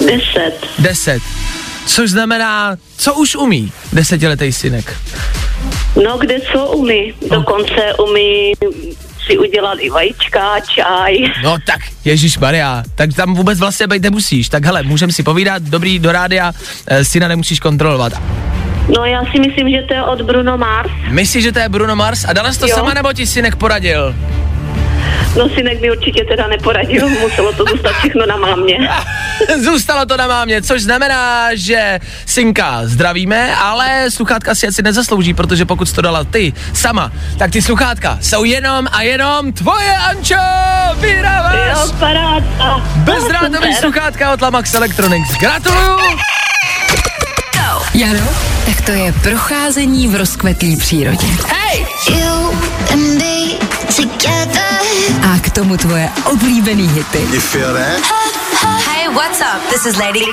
Deset. 0.00 0.66
Deset. 0.78 1.22
Což 1.86 2.10
znamená, 2.10 2.76
co 2.96 3.14
už 3.14 3.36
umí 3.36 3.72
desetiletý 3.92 4.52
synek? 4.52 4.96
No, 6.04 6.18
kde 6.18 6.40
co 6.52 6.66
umí? 6.66 7.14
Dokonce 7.30 7.94
umí 8.08 8.52
si 9.26 9.38
udělat 9.38 9.78
i 9.80 9.90
vajíčka, 9.90 10.60
čaj. 10.60 11.14
No 11.42 11.56
tak, 11.66 11.80
Ježíš 12.04 12.38
Maria, 12.38 12.82
tak 12.94 13.14
tam 13.14 13.34
vůbec 13.34 13.58
vlastně 13.58 13.86
být 13.86 14.02
nemusíš. 14.02 14.48
Tak 14.48 14.64
hele, 14.64 14.82
můžem 14.82 15.12
si 15.12 15.22
povídat, 15.22 15.62
dobrý 15.62 15.98
do 15.98 16.12
rádia, 16.12 16.52
e, 16.86 17.04
syna 17.04 17.28
nemusíš 17.28 17.60
kontrolovat. 17.60 18.12
No, 18.96 19.04
já 19.04 19.24
si 19.32 19.40
myslím, 19.40 19.70
že 19.70 19.82
to 19.88 19.94
je 19.94 20.02
od 20.02 20.22
Bruno 20.22 20.58
Mars. 20.58 20.90
Myslíš, 21.10 21.42
že 21.44 21.52
to 21.52 21.58
je 21.58 21.68
Bruno 21.68 21.96
Mars? 21.96 22.24
A 22.24 22.32
dala 22.32 22.52
jsi 22.52 22.60
to 22.60 22.66
Jo. 22.66 22.74
sama 22.76 22.94
nebo 22.94 23.12
ti 23.12 23.26
synek 23.26 23.56
poradil? 23.56 24.14
No, 25.38 25.48
synek 25.48 25.80
mi 25.80 25.90
určitě 25.90 26.24
teda 26.24 26.46
neporadil, 26.46 27.08
muselo 27.08 27.52
to 27.52 27.64
zůstat 27.70 27.92
všechno 27.92 28.26
na 28.26 28.36
mámě. 28.36 28.88
Zůstalo 29.64 30.06
to 30.06 30.16
na 30.16 30.26
mámě, 30.26 30.62
což 30.62 30.82
znamená, 30.82 31.48
že 31.52 32.00
synka 32.26 32.80
zdravíme, 32.84 33.56
ale 33.56 34.10
sluchátka 34.10 34.54
si 34.54 34.66
asi 34.68 34.82
nezaslouží, 34.82 35.34
protože 35.34 35.64
pokud 35.64 35.88
jsi 35.88 35.94
to 35.94 36.02
dala 36.02 36.24
ty 36.24 36.52
sama, 36.74 37.12
tak 37.38 37.50
ty 37.50 37.62
sluchátka 37.62 38.18
jsou 38.20 38.44
jenom 38.44 38.86
a 38.92 39.02
jenom 39.02 39.52
tvoje, 39.52 39.96
Ančo! 39.96 40.34
Vyhráváš! 41.00 41.54
Jo, 41.54 41.92
paráda. 41.98 42.80
Bezdrátový 42.96 43.56
Super. 43.56 43.74
sluchátka 43.80 44.32
od 44.32 44.42
Lamax 44.42 44.74
Electronics. 44.74 45.30
Gratuluju! 45.40 45.98
Jano, 47.94 48.28
tak 48.66 48.80
to 48.80 48.90
je 48.92 49.12
procházení 49.12 50.08
v 50.08 50.14
rozkvetlý 50.14 50.76
přírodě. 50.76 51.26
You 52.08 52.50
and 52.92 53.18
me 53.18 53.58
together. 53.96 54.71
A 55.22 55.38
k 55.42 55.50
tomu 55.50 55.76
tvoje 55.76 56.10
oblíbený 56.24 56.88
hity. 56.88 57.18
You 57.34 57.40
feel 57.40 57.74
that? 57.74 58.21
Hey, 59.12 59.18
what's 59.18 59.40
up? 59.42 59.60
This 59.70 59.84
is 59.84 59.98
Lady 59.98 60.24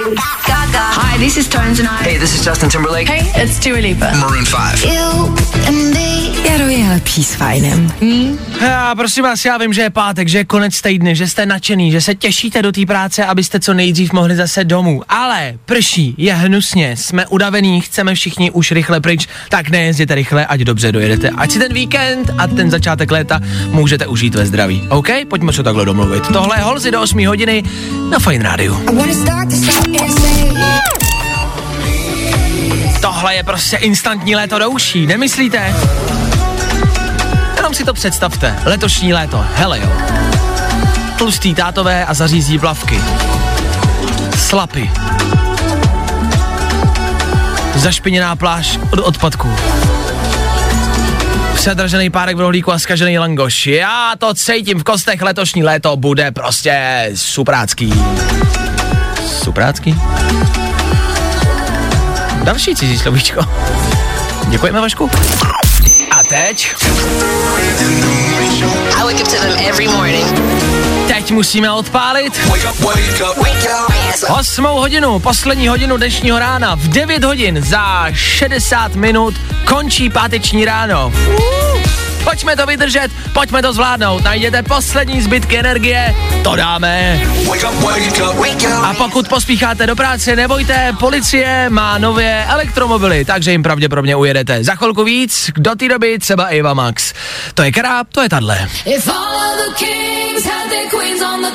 Gaga. 0.47 0.85
Hi, 0.95 1.17
this 1.17 1.37
is 1.37 1.49
Tones 1.49 1.79
and 1.79 1.87
I. 1.89 2.03
Hey, 2.03 2.17
this 2.17 2.33
is 2.35 2.45
Justin 2.45 2.69
Timberlake. 2.69 3.09
Hey, 3.09 3.43
it's 3.43 3.59
Dua 3.59 3.79
Lipa. 3.79 4.11
Maroon 4.15 4.45
5. 4.45 4.85
You 4.85 5.35
and 5.67 5.93
me. 5.93 6.09
Jaro 6.49 6.67
je 6.67 6.89
lepší 6.89 7.23
s 7.23 7.33
fajnem. 7.35 7.91
Hm? 8.01 8.37
Já 8.61 8.95
prosím 8.95 9.23
vás, 9.23 9.45
já 9.45 9.57
vím, 9.57 9.73
že 9.73 9.81
je 9.81 9.89
pátek, 9.89 10.27
že 10.27 10.37
je 10.37 10.45
konec 10.45 10.81
týdne, 10.81 11.15
že 11.15 11.27
jste 11.27 11.45
nadšený, 11.45 11.91
že 11.91 12.01
se 12.01 12.15
těšíte 12.15 12.61
do 12.61 12.71
té 12.71 12.85
práce, 12.85 13.25
abyste 13.25 13.59
co 13.59 13.73
nejdřív 13.73 14.13
mohli 14.13 14.35
zase 14.35 14.63
domů. 14.63 15.01
Ale 15.09 15.53
prší, 15.65 16.15
je 16.17 16.33
hnusně, 16.33 16.97
jsme 16.97 17.27
udavený, 17.27 17.81
chceme 17.81 18.15
všichni 18.15 18.51
už 18.51 18.71
rychle 18.71 18.99
pryč, 18.99 19.27
tak 19.49 19.69
nejezděte 19.69 20.15
rychle, 20.15 20.45
ať 20.45 20.59
dobře 20.59 20.91
dojedete. 20.91 21.29
Ať 21.29 21.51
si 21.51 21.59
ten 21.59 21.73
víkend 21.73 22.31
a 22.37 22.47
ten 22.47 22.71
začátek 22.71 23.11
léta 23.11 23.39
můžete 23.71 24.07
užít 24.07 24.35
ve 24.35 24.45
zdraví. 24.45 24.87
OK? 24.89 25.07
Pojďme 25.29 25.53
se 25.53 25.63
takhle 25.63 25.85
domluvit. 25.85 26.27
Tohle 26.27 26.57
je 26.57 26.63
Holzy 26.63 26.91
do 26.91 27.01
8 27.01 27.27
hodiny 27.27 27.63
na 28.09 28.19
Fine 28.19 28.43
Radio. 28.43 28.68
Say. 30.21 30.49
Tohle 33.01 33.35
je 33.35 33.43
prostě 33.43 33.77
instantní 33.77 34.35
léto 34.35 34.59
do 34.59 34.69
uší, 34.69 35.07
nemyslíte? 35.07 35.75
Jenom 37.55 37.73
si 37.73 37.85
to 37.85 37.93
představte. 37.93 38.59
Letošní 38.65 39.13
léto, 39.13 39.45
hele 39.55 39.79
jo. 39.79 39.91
Tlustý 41.17 41.55
tátové 41.55 42.05
a 42.05 42.13
zařízí 42.13 42.59
plavky. 42.59 43.01
Slapy. 44.37 44.91
Zašpiněná 47.75 48.35
pláž 48.35 48.79
od 48.91 48.99
odpadků. 48.99 49.49
Předražený 51.59 52.09
párek 52.09 52.37
v 52.37 52.39
rohlíku 52.39 52.71
a 52.71 52.79
skažený 52.79 53.19
langoš. 53.19 53.67
Já 53.67 54.13
to 54.17 54.33
cítím 54.33 54.79
v 54.79 54.83
kostech, 54.83 55.21
letošní 55.21 55.63
léto 55.63 55.97
bude 55.97 56.31
prostě 56.31 57.05
suprácký. 57.15 57.93
Suprácký? 59.25 59.95
Další 62.43 62.75
cizí 62.75 62.97
slovíčko. 62.97 63.41
Děkujeme, 64.49 64.81
Vašku. 64.81 65.09
A 66.11 66.23
teď? 66.23 66.75
I 68.97 69.03
wake 69.03 69.21
up 69.21 69.27
to 69.27 69.35
them 69.35 69.57
every 69.69 69.87
morning. 69.87 70.27
Teď 71.07 71.31
musíme 71.31 71.71
odpálit 71.71 72.39
osmou 74.39 74.79
hodinu, 74.79 75.19
poslední 75.19 75.67
hodinu 75.67 75.97
dnešního 75.97 76.39
rána. 76.39 76.75
V 76.75 76.87
9 76.87 77.23
hodin 77.23 77.61
za 77.61 78.05
60 78.11 78.95
minut 78.95 79.35
končí 79.65 80.09
páteční 80.09 80.65
ráno. 80.65 81.13
Pojďme 82.23 82.55
to 82.55 82.65
vydržet, 82.65 83.11
pojďme 83.33 83.61
to 83.61 83.73
zvládnout. 83.73 84.23
Najděte 84.23 84.63
poslední 84.63 85.21
zbytky 85.21 85.57
energie, 85.57 86.15
to 86.43 86.55
dáme. 86.55 87.21
A 88.83 88.93
pokud 88.93 89.27
pospícháte 89.27 89.87
do 89.87 89.95
práce, 89.95 90.35
nebojte, 90.35 90.93
policie 90.99 91.69
má 91.69 91.97
nové 91.97 92.45
elektromobily, 92.45 93.25
takže 93.25 93.51
jim 93.51 93.63
pravděpodobně 93.63 94.15
ujedete. 94.15 94.63
Za 94.63 94.75
chvilku 94.75 95.03
víc, 95.03 95.51
do 95.57 95.75
té 95.75 95.87
doby 95.87 96.19
třeba 96.19 96.45
Eva 96.45 96.73
Max. 96.73 97.13
To 97.53 97.63
je 97.63 97.71
kráp, 97.71 98.07
to 98.11 98.21
je 98.21 98.29
tadle. 98.29 98.69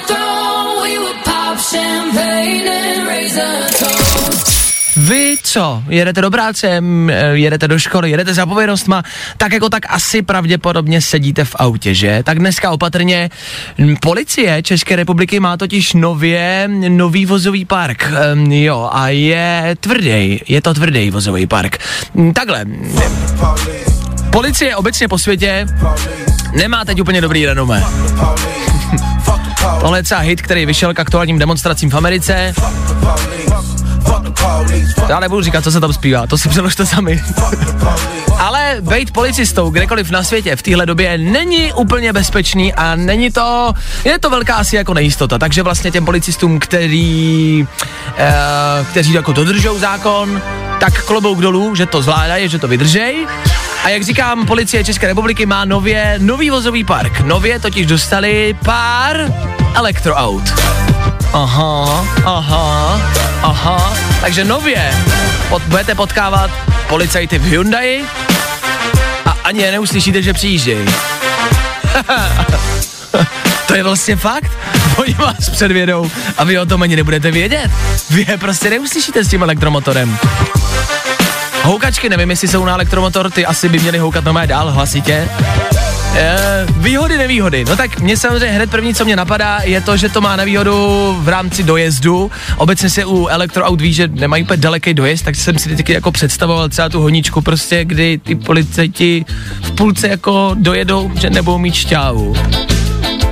Throne, 0.07 0.83
we 0.83 0.99
pop 1.25 1.59
champagne 1.59 2.69
and 2.69 3.07
raise 3.07 3.39
a 3.39 3.71
toast. 3.79 4.54
Vy 4.97 5.37
co? 5.43 5.83
Jedete 5.89 6.21
do 6.21 6.31
práce, 6.31 6.83
eh, 7.09 7.27
jedete 7.33 7.69
do 7.69 7.79
školy, 7.79 8.11
jedete 8.11 8.35
za 8.35 8.47
povinnostma, 8.47 9.03
tak 9.37 9.53
jako 9.53 9.69
tak 9.69 9.83
asi 9.89 10.23
pravděpodobně 10.23 11.01
sedíte 11.01 11.45
v 11.45 11.55
autě, 11.59 11.95
že? 11.95 12.23
Tak 12.23 12.39
dneska 12.39 12.71
opatrně. 12.71 13.31
Policie 14.01 14.63
České 14.63 14.97
republiky 14.97 15.41
má 15.41 15.57
totiž 15.57 15.93
nově 15.93 16.69
nový 16.89 17.27
vozový 17.27 17.65
park. 17.65 18.13
Um, 18.35 18.53
jo, 18.53 18.91
a 18.93 19.09
je 19.09 19.77
tvrdý, 19.81 20.41
je 20.49 20.61
to 20.63 20.75
tvrdý 20.75 21.11
vozový 21.11 21.47
park. 21.47 21.79
Takhle, 22.35 22.65
policie 24.31 24.77
obecně 24.77 25.09
po 25.09 25.19
světě 25.19 25.67
nemá 26.53 26.85
teď 26.85 27.01
úplně 27.01 27.21
dobrý 27.21 27.47
renomé. 27.47 27.85
Tohle 29.81 29.99
je 29.99 30.03
třeba 30.03 30.21
hit, 30.21 30.43
který 30.43 30.67
vyšel 30.67 30.95
k 30.95 31.01
aktuálním 31.01 31.39
demonstracím 31.39 31.91
v 31.91 31.95
Americe. 31.95 32.55
Já 35.09 35.21
nebudu 35.21 35.43
říkat, 35.43 35.65
co 35.65 35.73
se 35.73 35.81
tam 35.81 35.93
zpívá, 35.93 36.27
to 36.27 36.39
si 36.39 36.49
přeložte 36.49 36.87
sami. 36.87 37.23
Ale 38.39 38.77
být 38.81 39.11
policistou 39.11 39.71
kdekoliv 39.71 40.11
na 40.11 40.23
světě 40.23 40.57
v 40.57 40.63
téhle 40.63 40.87
době 40.87 41.19
není 41.19 41.73
úplně 41.73 42.13
bezpečný 42.13 42.75
a 42.75 42.97
není 42.97 43.31
to, 43.31 43.73
je 44.05 44.19
to 44.19 44.31
velká 44.31 44.55
asi 44.55 44.77
jako 44.77 44.95
nejistota, 44.95 45.39
takže 45.39 45.63
vlastně 45.63 45.91
těm 45.91 46.05
policistům, 46.05 46.59
který, 46.59 47.67
eh, 48.17 48.33
kteří 48.91 49.13
jako 49.13 49.33
dodržou 49.33 49.79
zákon, 49.79 50.43
tak 50.81 51.05
klobouk 51.05 51.41
dolů, 51.41 51.75
že 51.75 51.87
to 51.87 52.03
zvládají, 52.03 52.49
že 52.49 52.59
to 52.59 52.69
vydržej. 52.69 53.27
A 53.85 53.89
jak 53.89 54.03
říkám, 54.03 54.47
policie 54.47 54.85
České 54.85 55.07
republiky 55.07 55.47
má 55.47 55.65
nově 55.65 56.15
nový 56.19 56.51
vozový 56.51 56.85
park. 56.85 57.21
Nově 57.21 57.59
totiž 57.59 57.87
dostali 57.87 58.57
pár 58.65 59.33
elektroaut. 59.75 60.55
Aha, 61.35 62.07
aha, 62.25 63.01
aha. 63.43 63.97
Takže 64.21 64.45
nově 64.45 64.95
pod, 65.49 65.63
budete 65.63 65.95
potkávat 65.95 66.51
policajty 66.89 67.39
v 67.39 67.45
Hyundai 67.45 68.05
a 69.25 69.37
ani 69.45 69.63
je 69.63 69.73
neuslyšíte, 69.73 70.23
že 70.23 70.33
přijíždějí. 70.33 70.87
to 73.67 73.75
je 73.75 73.83
vlastně 73.83 74.17
fakt. 74.17 74.51
Oni 74.97 75.15
vás 75.15 75.51
předvědou 75.51 76.11
a 76.39 76.45
vy 76.45 76.59
o 76.59 76.67
tom 76.67 76.83
ani 76.83 76.97
nebudete 76.97 77.31
vědět. 77.31 77.71
Vy 78.11 78.27
je 78.29 78.39
prostě 78.39 78.71
neuslyšíte 78.71 79.25
s 79.25 79.29
tím 79.29 79.43
elektromotorem. 79.43 80.19
Houkačky, 81.63 82.09
nevím, 82.09 82.31
jestli 82.31 82.49
jsou 82.49 82.65
na 82.65 82.73
elektromotor, 82.73 83.31
ty 83.31 83.47
asi 83.47 83.69
by 83.69 83.79
měly 83.79 83.99
houkat 83.99 84.25
normálně 84.25 84.49
dál 84.49 84.71
hlasitě. 84.71 85.29
E, 86.17 86.67
výhody, 86.77 87.19
nevýhody. 87.19 87.65
No 87.65 87.77
tak 87.77 88.01
mě 88.01 88.17
samozřejmě 88.17 88.57
hned 88.57 88.71
první, 88.71 88.95
co 88.95 89.05
mě 89.05 89.17
napadá, 89.17 89.61
je 89.65 89.81
to, 89.81 89.97
že 89.97 90.09
to 90.09 90.21
má 90.21 90.37
nevýhodu 90.37 91.17
v 91.21 91.29
rámci 91.29 91.63
dojezdu. 91.63 92.31
Obecně 92.57 92.91
se 92.91 93.05
u 93.05 93.27
elektroaut 93.27 93.81
ví, 93.81 93.93
že 93.93 94.09
nemají 94.09 94.43
úplně 94.43 94.57
daleký 94.57 94.95
dojezd, 94.95 95.25
tak 95.25 95.37
jsem 95.37 95.59
si 95.59 95.77
teď 95.77 95.91
jako 95.91 96.13
představoval 96.13 96.69
třeba 96.69 96.89
tu 96.89 97.01
honičku 97.01 97.41
prostě, 97.41 97.85
kdy 97.85 98.19
ty 98.19 98.35
policajti 98.35 99.25
v 99.63 99.71
půlce 99.71 100.09
jako 100.09 100.51
dojedou, 100.55 101.11
že 101.15 101.31
nebudou 101.31 101.59
mít 101.59 101.75
šťávu. 101.75 102.37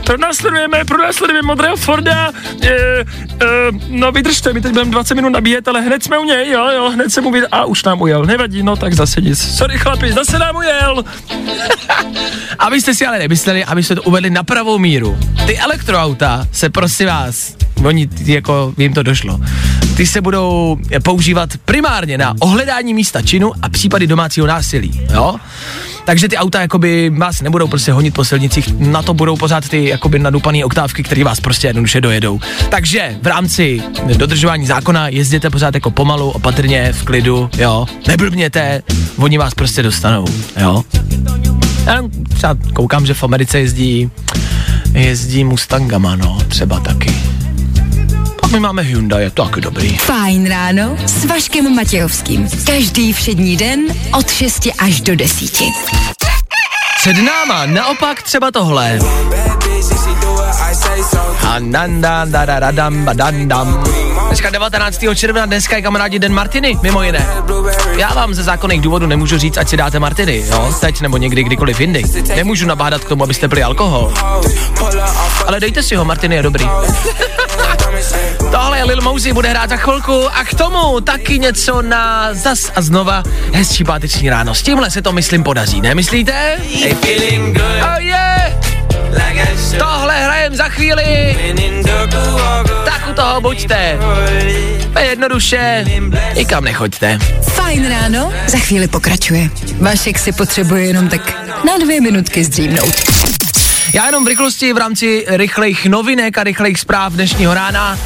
Pronásledujeme, 0.04 0.84
pronásledujeme 0.84 1.46
modrého 1.46 1.76
Forda, 1.76 2.32
e, 2.62 2.68
e, 2.68 3.04
no 3.88 4.12
vydržte, 4.12 4.52
my 4.52 4.60
teď 4.60 4.72
budeme 4.72 4.90
20 4.90 5.14
minut 5.14 5.30
nabíjet, 5.30 5.68
ale 5.68 5.80
hned 5.80 6.04
jsme 6.04 6.18
u 6.18 6.24
něj, 6.24 6.50
jo, 6.50 6.68
jo, 6.74 6.90
hned 6.90 7.12
jsem 7.12 7.26
uvěděl, 7.26 7.48
a 7.52 7.64
už 7.64 7.84
nám 7.84 8.00
ujel, 8.00 8.24
nevadí, 8.24 8.62
no 8.62 8.76
tak 8.76 8.94
zase 8.94 9.20
nic, 9.20 9.56
sorry 9.56 9.78
chlapi, 9.78 10.12
zase 10.12 10.38
nám 10.38 10.56
ujel. 10.56 11.04
abyste 12.58 12.94
si 12.94 13.06
ale 13.06 13.18
nemysleli, 13.18 13.64
abyste 13.64 13.94
to 13.94 14.02
uvedli 14.02 14.30
na 14.30 14.42
pravou 14.42 14.78
míru. 14.78 15.18
Ty 15.46 15.58
elektroauta 15.58 16.46
se 16.52 16.70
prosím 16.70 17.06
vás, 17.06 17.56
oni 17.84 18.08
jako 18.24 18.74
jim 18.78 18.94
to 18.94 19.02
došlo, 19.02 19.40
ty 19.96 20.06
se 20.06 20.20
budou 20.20 20.78
používat 21.02 21.50
primárně 21.64 22.18
na 22.18 22.34
ohledání 22.40 22.94
místa 22.94 23.22
činu 23.22 23.52
a 23.62 23.68
případy 23.68 24.06
domácího 24.06 24.46
násilí, 24.46 25.00
jo? 25.12 25.36
Takže 26.04 26.28
ty 26.28 26.36
auta 26.36 26.60
jakoby 26.60 27.10
vás 27.10 27.42
nebudou 27.42 27.68
prostě 27.68 27.92
honit 27.92 28.14
po 28.14 28.24
silnicích, 28.24 28.78
na 28.78 29.02
to 29.02 29.14
budou 29.14 29.36
pořád 29.36 29.68
ty 29.68 29.88
jakoby 29.88 30.18
nadupané 30.18 30.64
oktávky, 30.64 31.02
které 31.02 31.24
vás 31.24 31.40
prostě 31.40 31.66
jednoduše 31.66 32.00
dojedou. 32.00 32.40
Takže 32.68 33.16
v 33.22 33.26
rámci 33.26 33.82
dodržování 34.16 34.66
zákona 34.66 35.08
jezděte 35.08 35.50
pořád 35.50 35.74
jako 35.74 35.90
pomalu, 35.90 36.30
opatrně, 36.30 36.92
v 36.92 37.04
klidu, 37.04 37.50
jo. 37.58 37.86
Neblbněte, 38.08 38.82
oni 39.16 39.38
vás 39.38 39.54
prostě 39.54 39.82
dostanou, 39.82 40.24
jo. 40.60 40.82
Já 41.86 42.02
třeba 42.34 42.56
koukám, 42.74 43.06
že 43.06 43.14
v 43.14 43.22
Americe 43.22 43.58
jezdí, 43.58 44.10
jezdí 44.92 45.44
Mustangama, 45.44 46.16
no, 46.16 46.38
třeba 46.48 46.80
taky. 46.80 47.31
My 48.52 48.60
máme 48.60 48.82
Hyundai, 48.82 49.22
je 49.22 49.30
to 49.30 49.44
taky 49.44 49.60
dobrý. 49.60 49.96
Fajn 49.96 50.48
ráno 50.48 50.98
s 51.06 51.24
Vaškem 51.24 51.74
Matějovským. 51.74 52.48
Každý 52.66 53.12
všední 53.12 53.56
den 53.56 53.80
od 54.18 54.30
6 54.30 54.68
až 54.78 55.00
do 55.00 55.16
10. 55.16 55.62
Před 56.98 57.16
náma 57.16 57.66
naopak 57.66 58.22
třeba 58.22 58.50
tohle. 58.50 58.98
Dneska 64.26 64.50
19. 64.50 65.04
června, 65.14 65.46
dneska 65.46 65.76
je 65.76 65.82
kamarádi 65.82 66.18
Den 66.18 66.34
Martiny, 66.34 66.78
mimo 66.82 67.02
jiné. 67.02 67.26
Já 67.96 68.14
vám 68.14 68.34
ze 68.34 68.42
zákonných 68.42 68.80
důvodů 68.80 69.06
nemůžu 69.06 69.38
říct, 69.38 69.58
ať 69.58 69.68
si 69.68 69.76
dáte 69.76 69.98
Martiny, 69.98 70.44
jo, 70.46 70.74
teď 70.80 71.00
nebo 71.00 71.16
někdy, 71.16 71.44
kdykoliv 71.44 71.80
jindy. 71.80 72.02
Nemůžu 72.36 72.66
nabádat 72.66 73.04
k 73.04 73.08
tomu, 73.08 73.24
abyste 73.24 73.48
pili 73.48 73.62
alkohol. 73.62 74.12
Ale 75.46 75.60
dejte 75.60 75.82
si 75.82 75.94
ho, 75.94 76.04
Martiny 76.04 76.34
je 76.34 76.42
dobrý. 76.42 76.68
Tohle 78.50 78.78
je 78.78 78.84
Lil 78.84 79.00
Mosey, 79.00 79.32
bude 79.32 79.48
hrát 79.48 79.70
za 79.70 79.76
chvilku 79.76 80.28
a 80.28 80.44
k 80.44 80.54
tomu 80.54 81.00
taky 81.00 81.38
něco 81.38 81.82
na 81.82 82.28
zas 82.32 82.72
a 82.74 82.82
znova 82.82 83.22
hezčí 83.52 83.84
páteční 83.84 84.30
ráno. 84.30 84.54
S 84.54 84.62
tímhle 84.62 84.90
se 84.90 85.02
to 85.02 85.12
myslím 85.12 85.42
podaří, 85.42 85.80
nemyslíte? 85.80 86.56
Oh 87.96 88.02
yeah! 88.02 88.31
Tohle 89.78 90.24
hrajem 90.24 90.56
za 90.56 90.68
chvíli. 90.68 91.36
Tak 92.84 93.08
u 93.10 93.12
toho 93.14 93.40
buďte. 93.40 93.98
A 94.94 95.00
jednoduše, 95.00 95.84
nikam 96.36 96.64
nechoďte. 96.64 97.18
Fajn 97.42 97.88
ráno 97.88 98.32
za 98.46 98.58
chvíli 98.58 98.88
pokračuje. 98.88 99.50
Vašek 99.80 100.18
si 100.18 100.32
potřebuje 100.32 100.84
jenom 100.84 101.08
tak 101.08 101.34
na 101.64 101.78
dvě 101.78 102.00
minutky 102.00 102.44
zdřímnout. 102.44 102.94
Já 103.94 104.06
jenom 104.06 104.24
v 104.24 104.28
rychlosti 104.28 104.72
v 104.72 104.76
rámci 104.76 105.24
rychlejch 105.28 105.86
novinek 105.86 106.38
a 106.38 106.44
rychlejch 106.44 106.78
zpráv 106.78 107.12
dnešního 107.12 107.54
rána. 107.54 107.98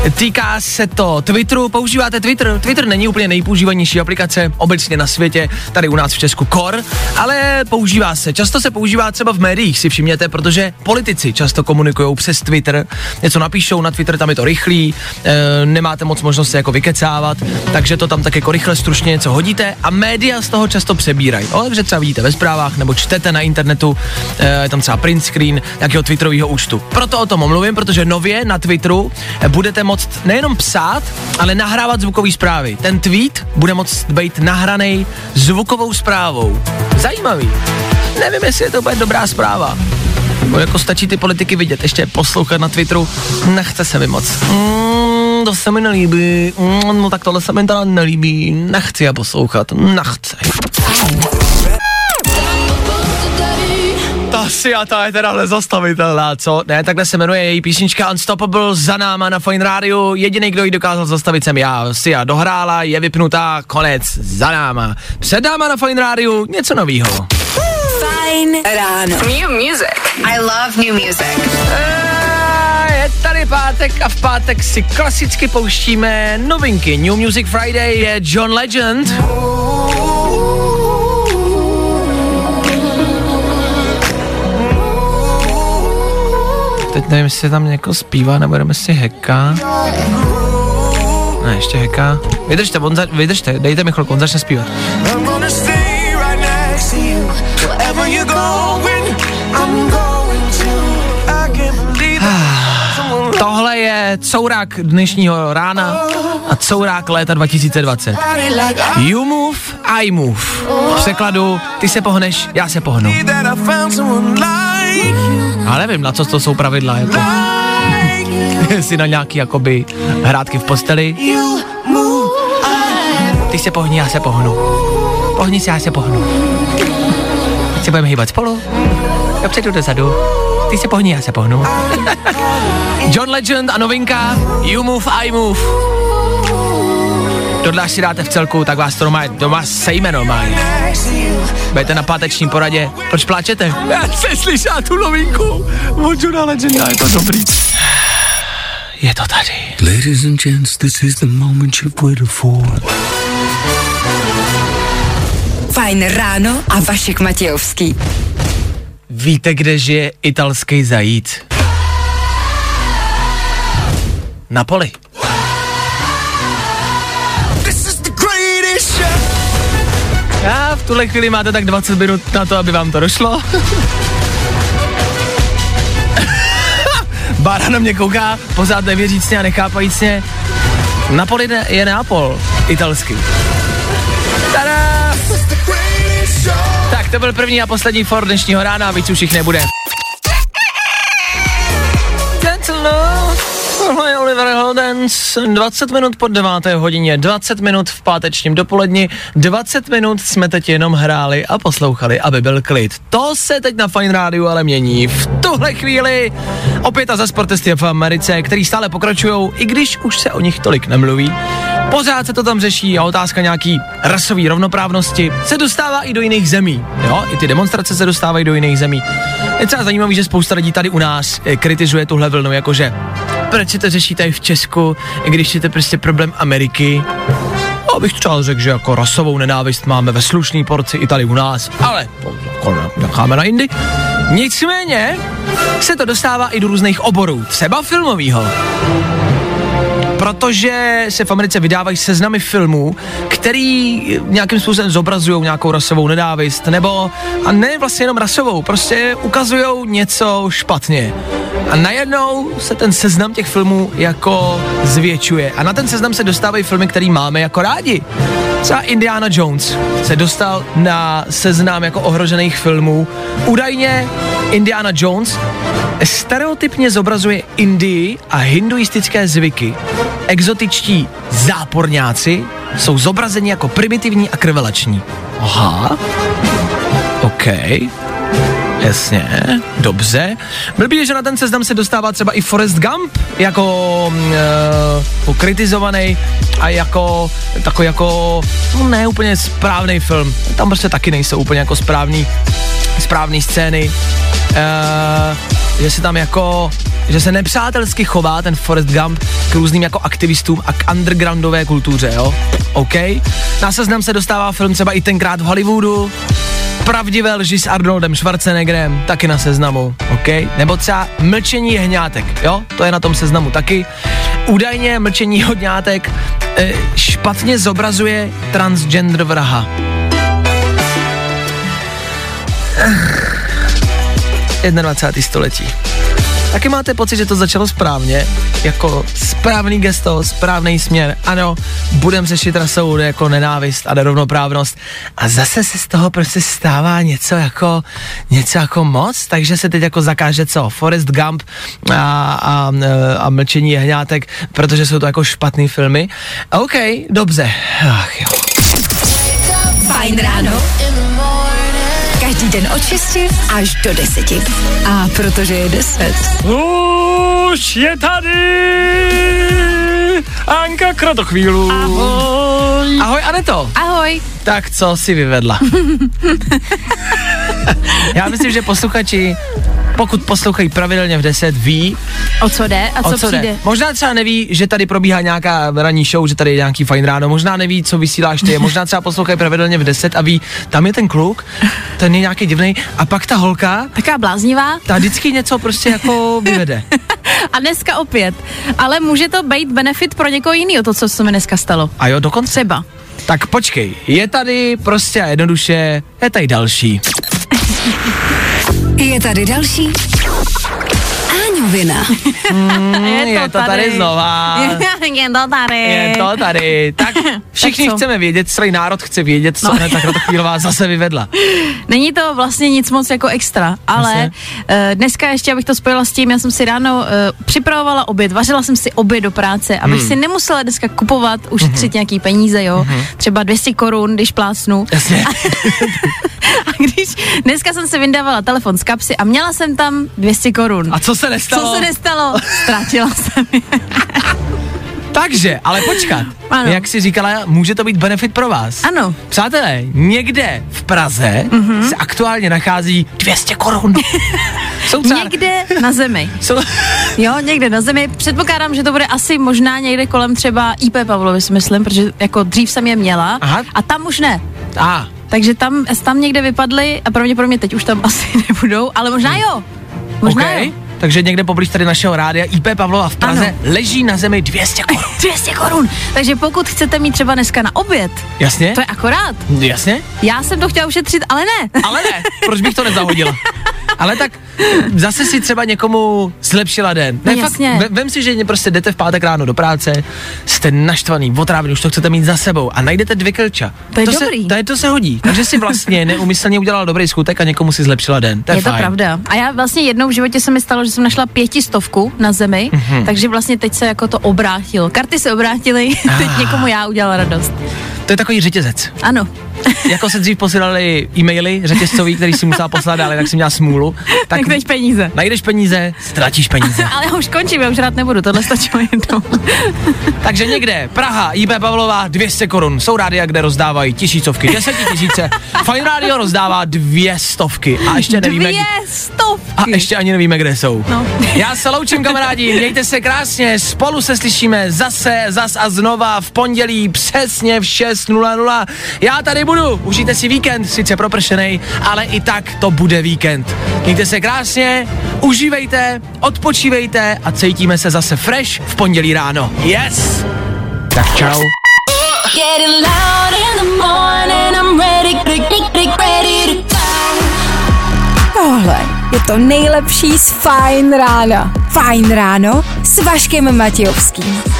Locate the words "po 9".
196.16-196.50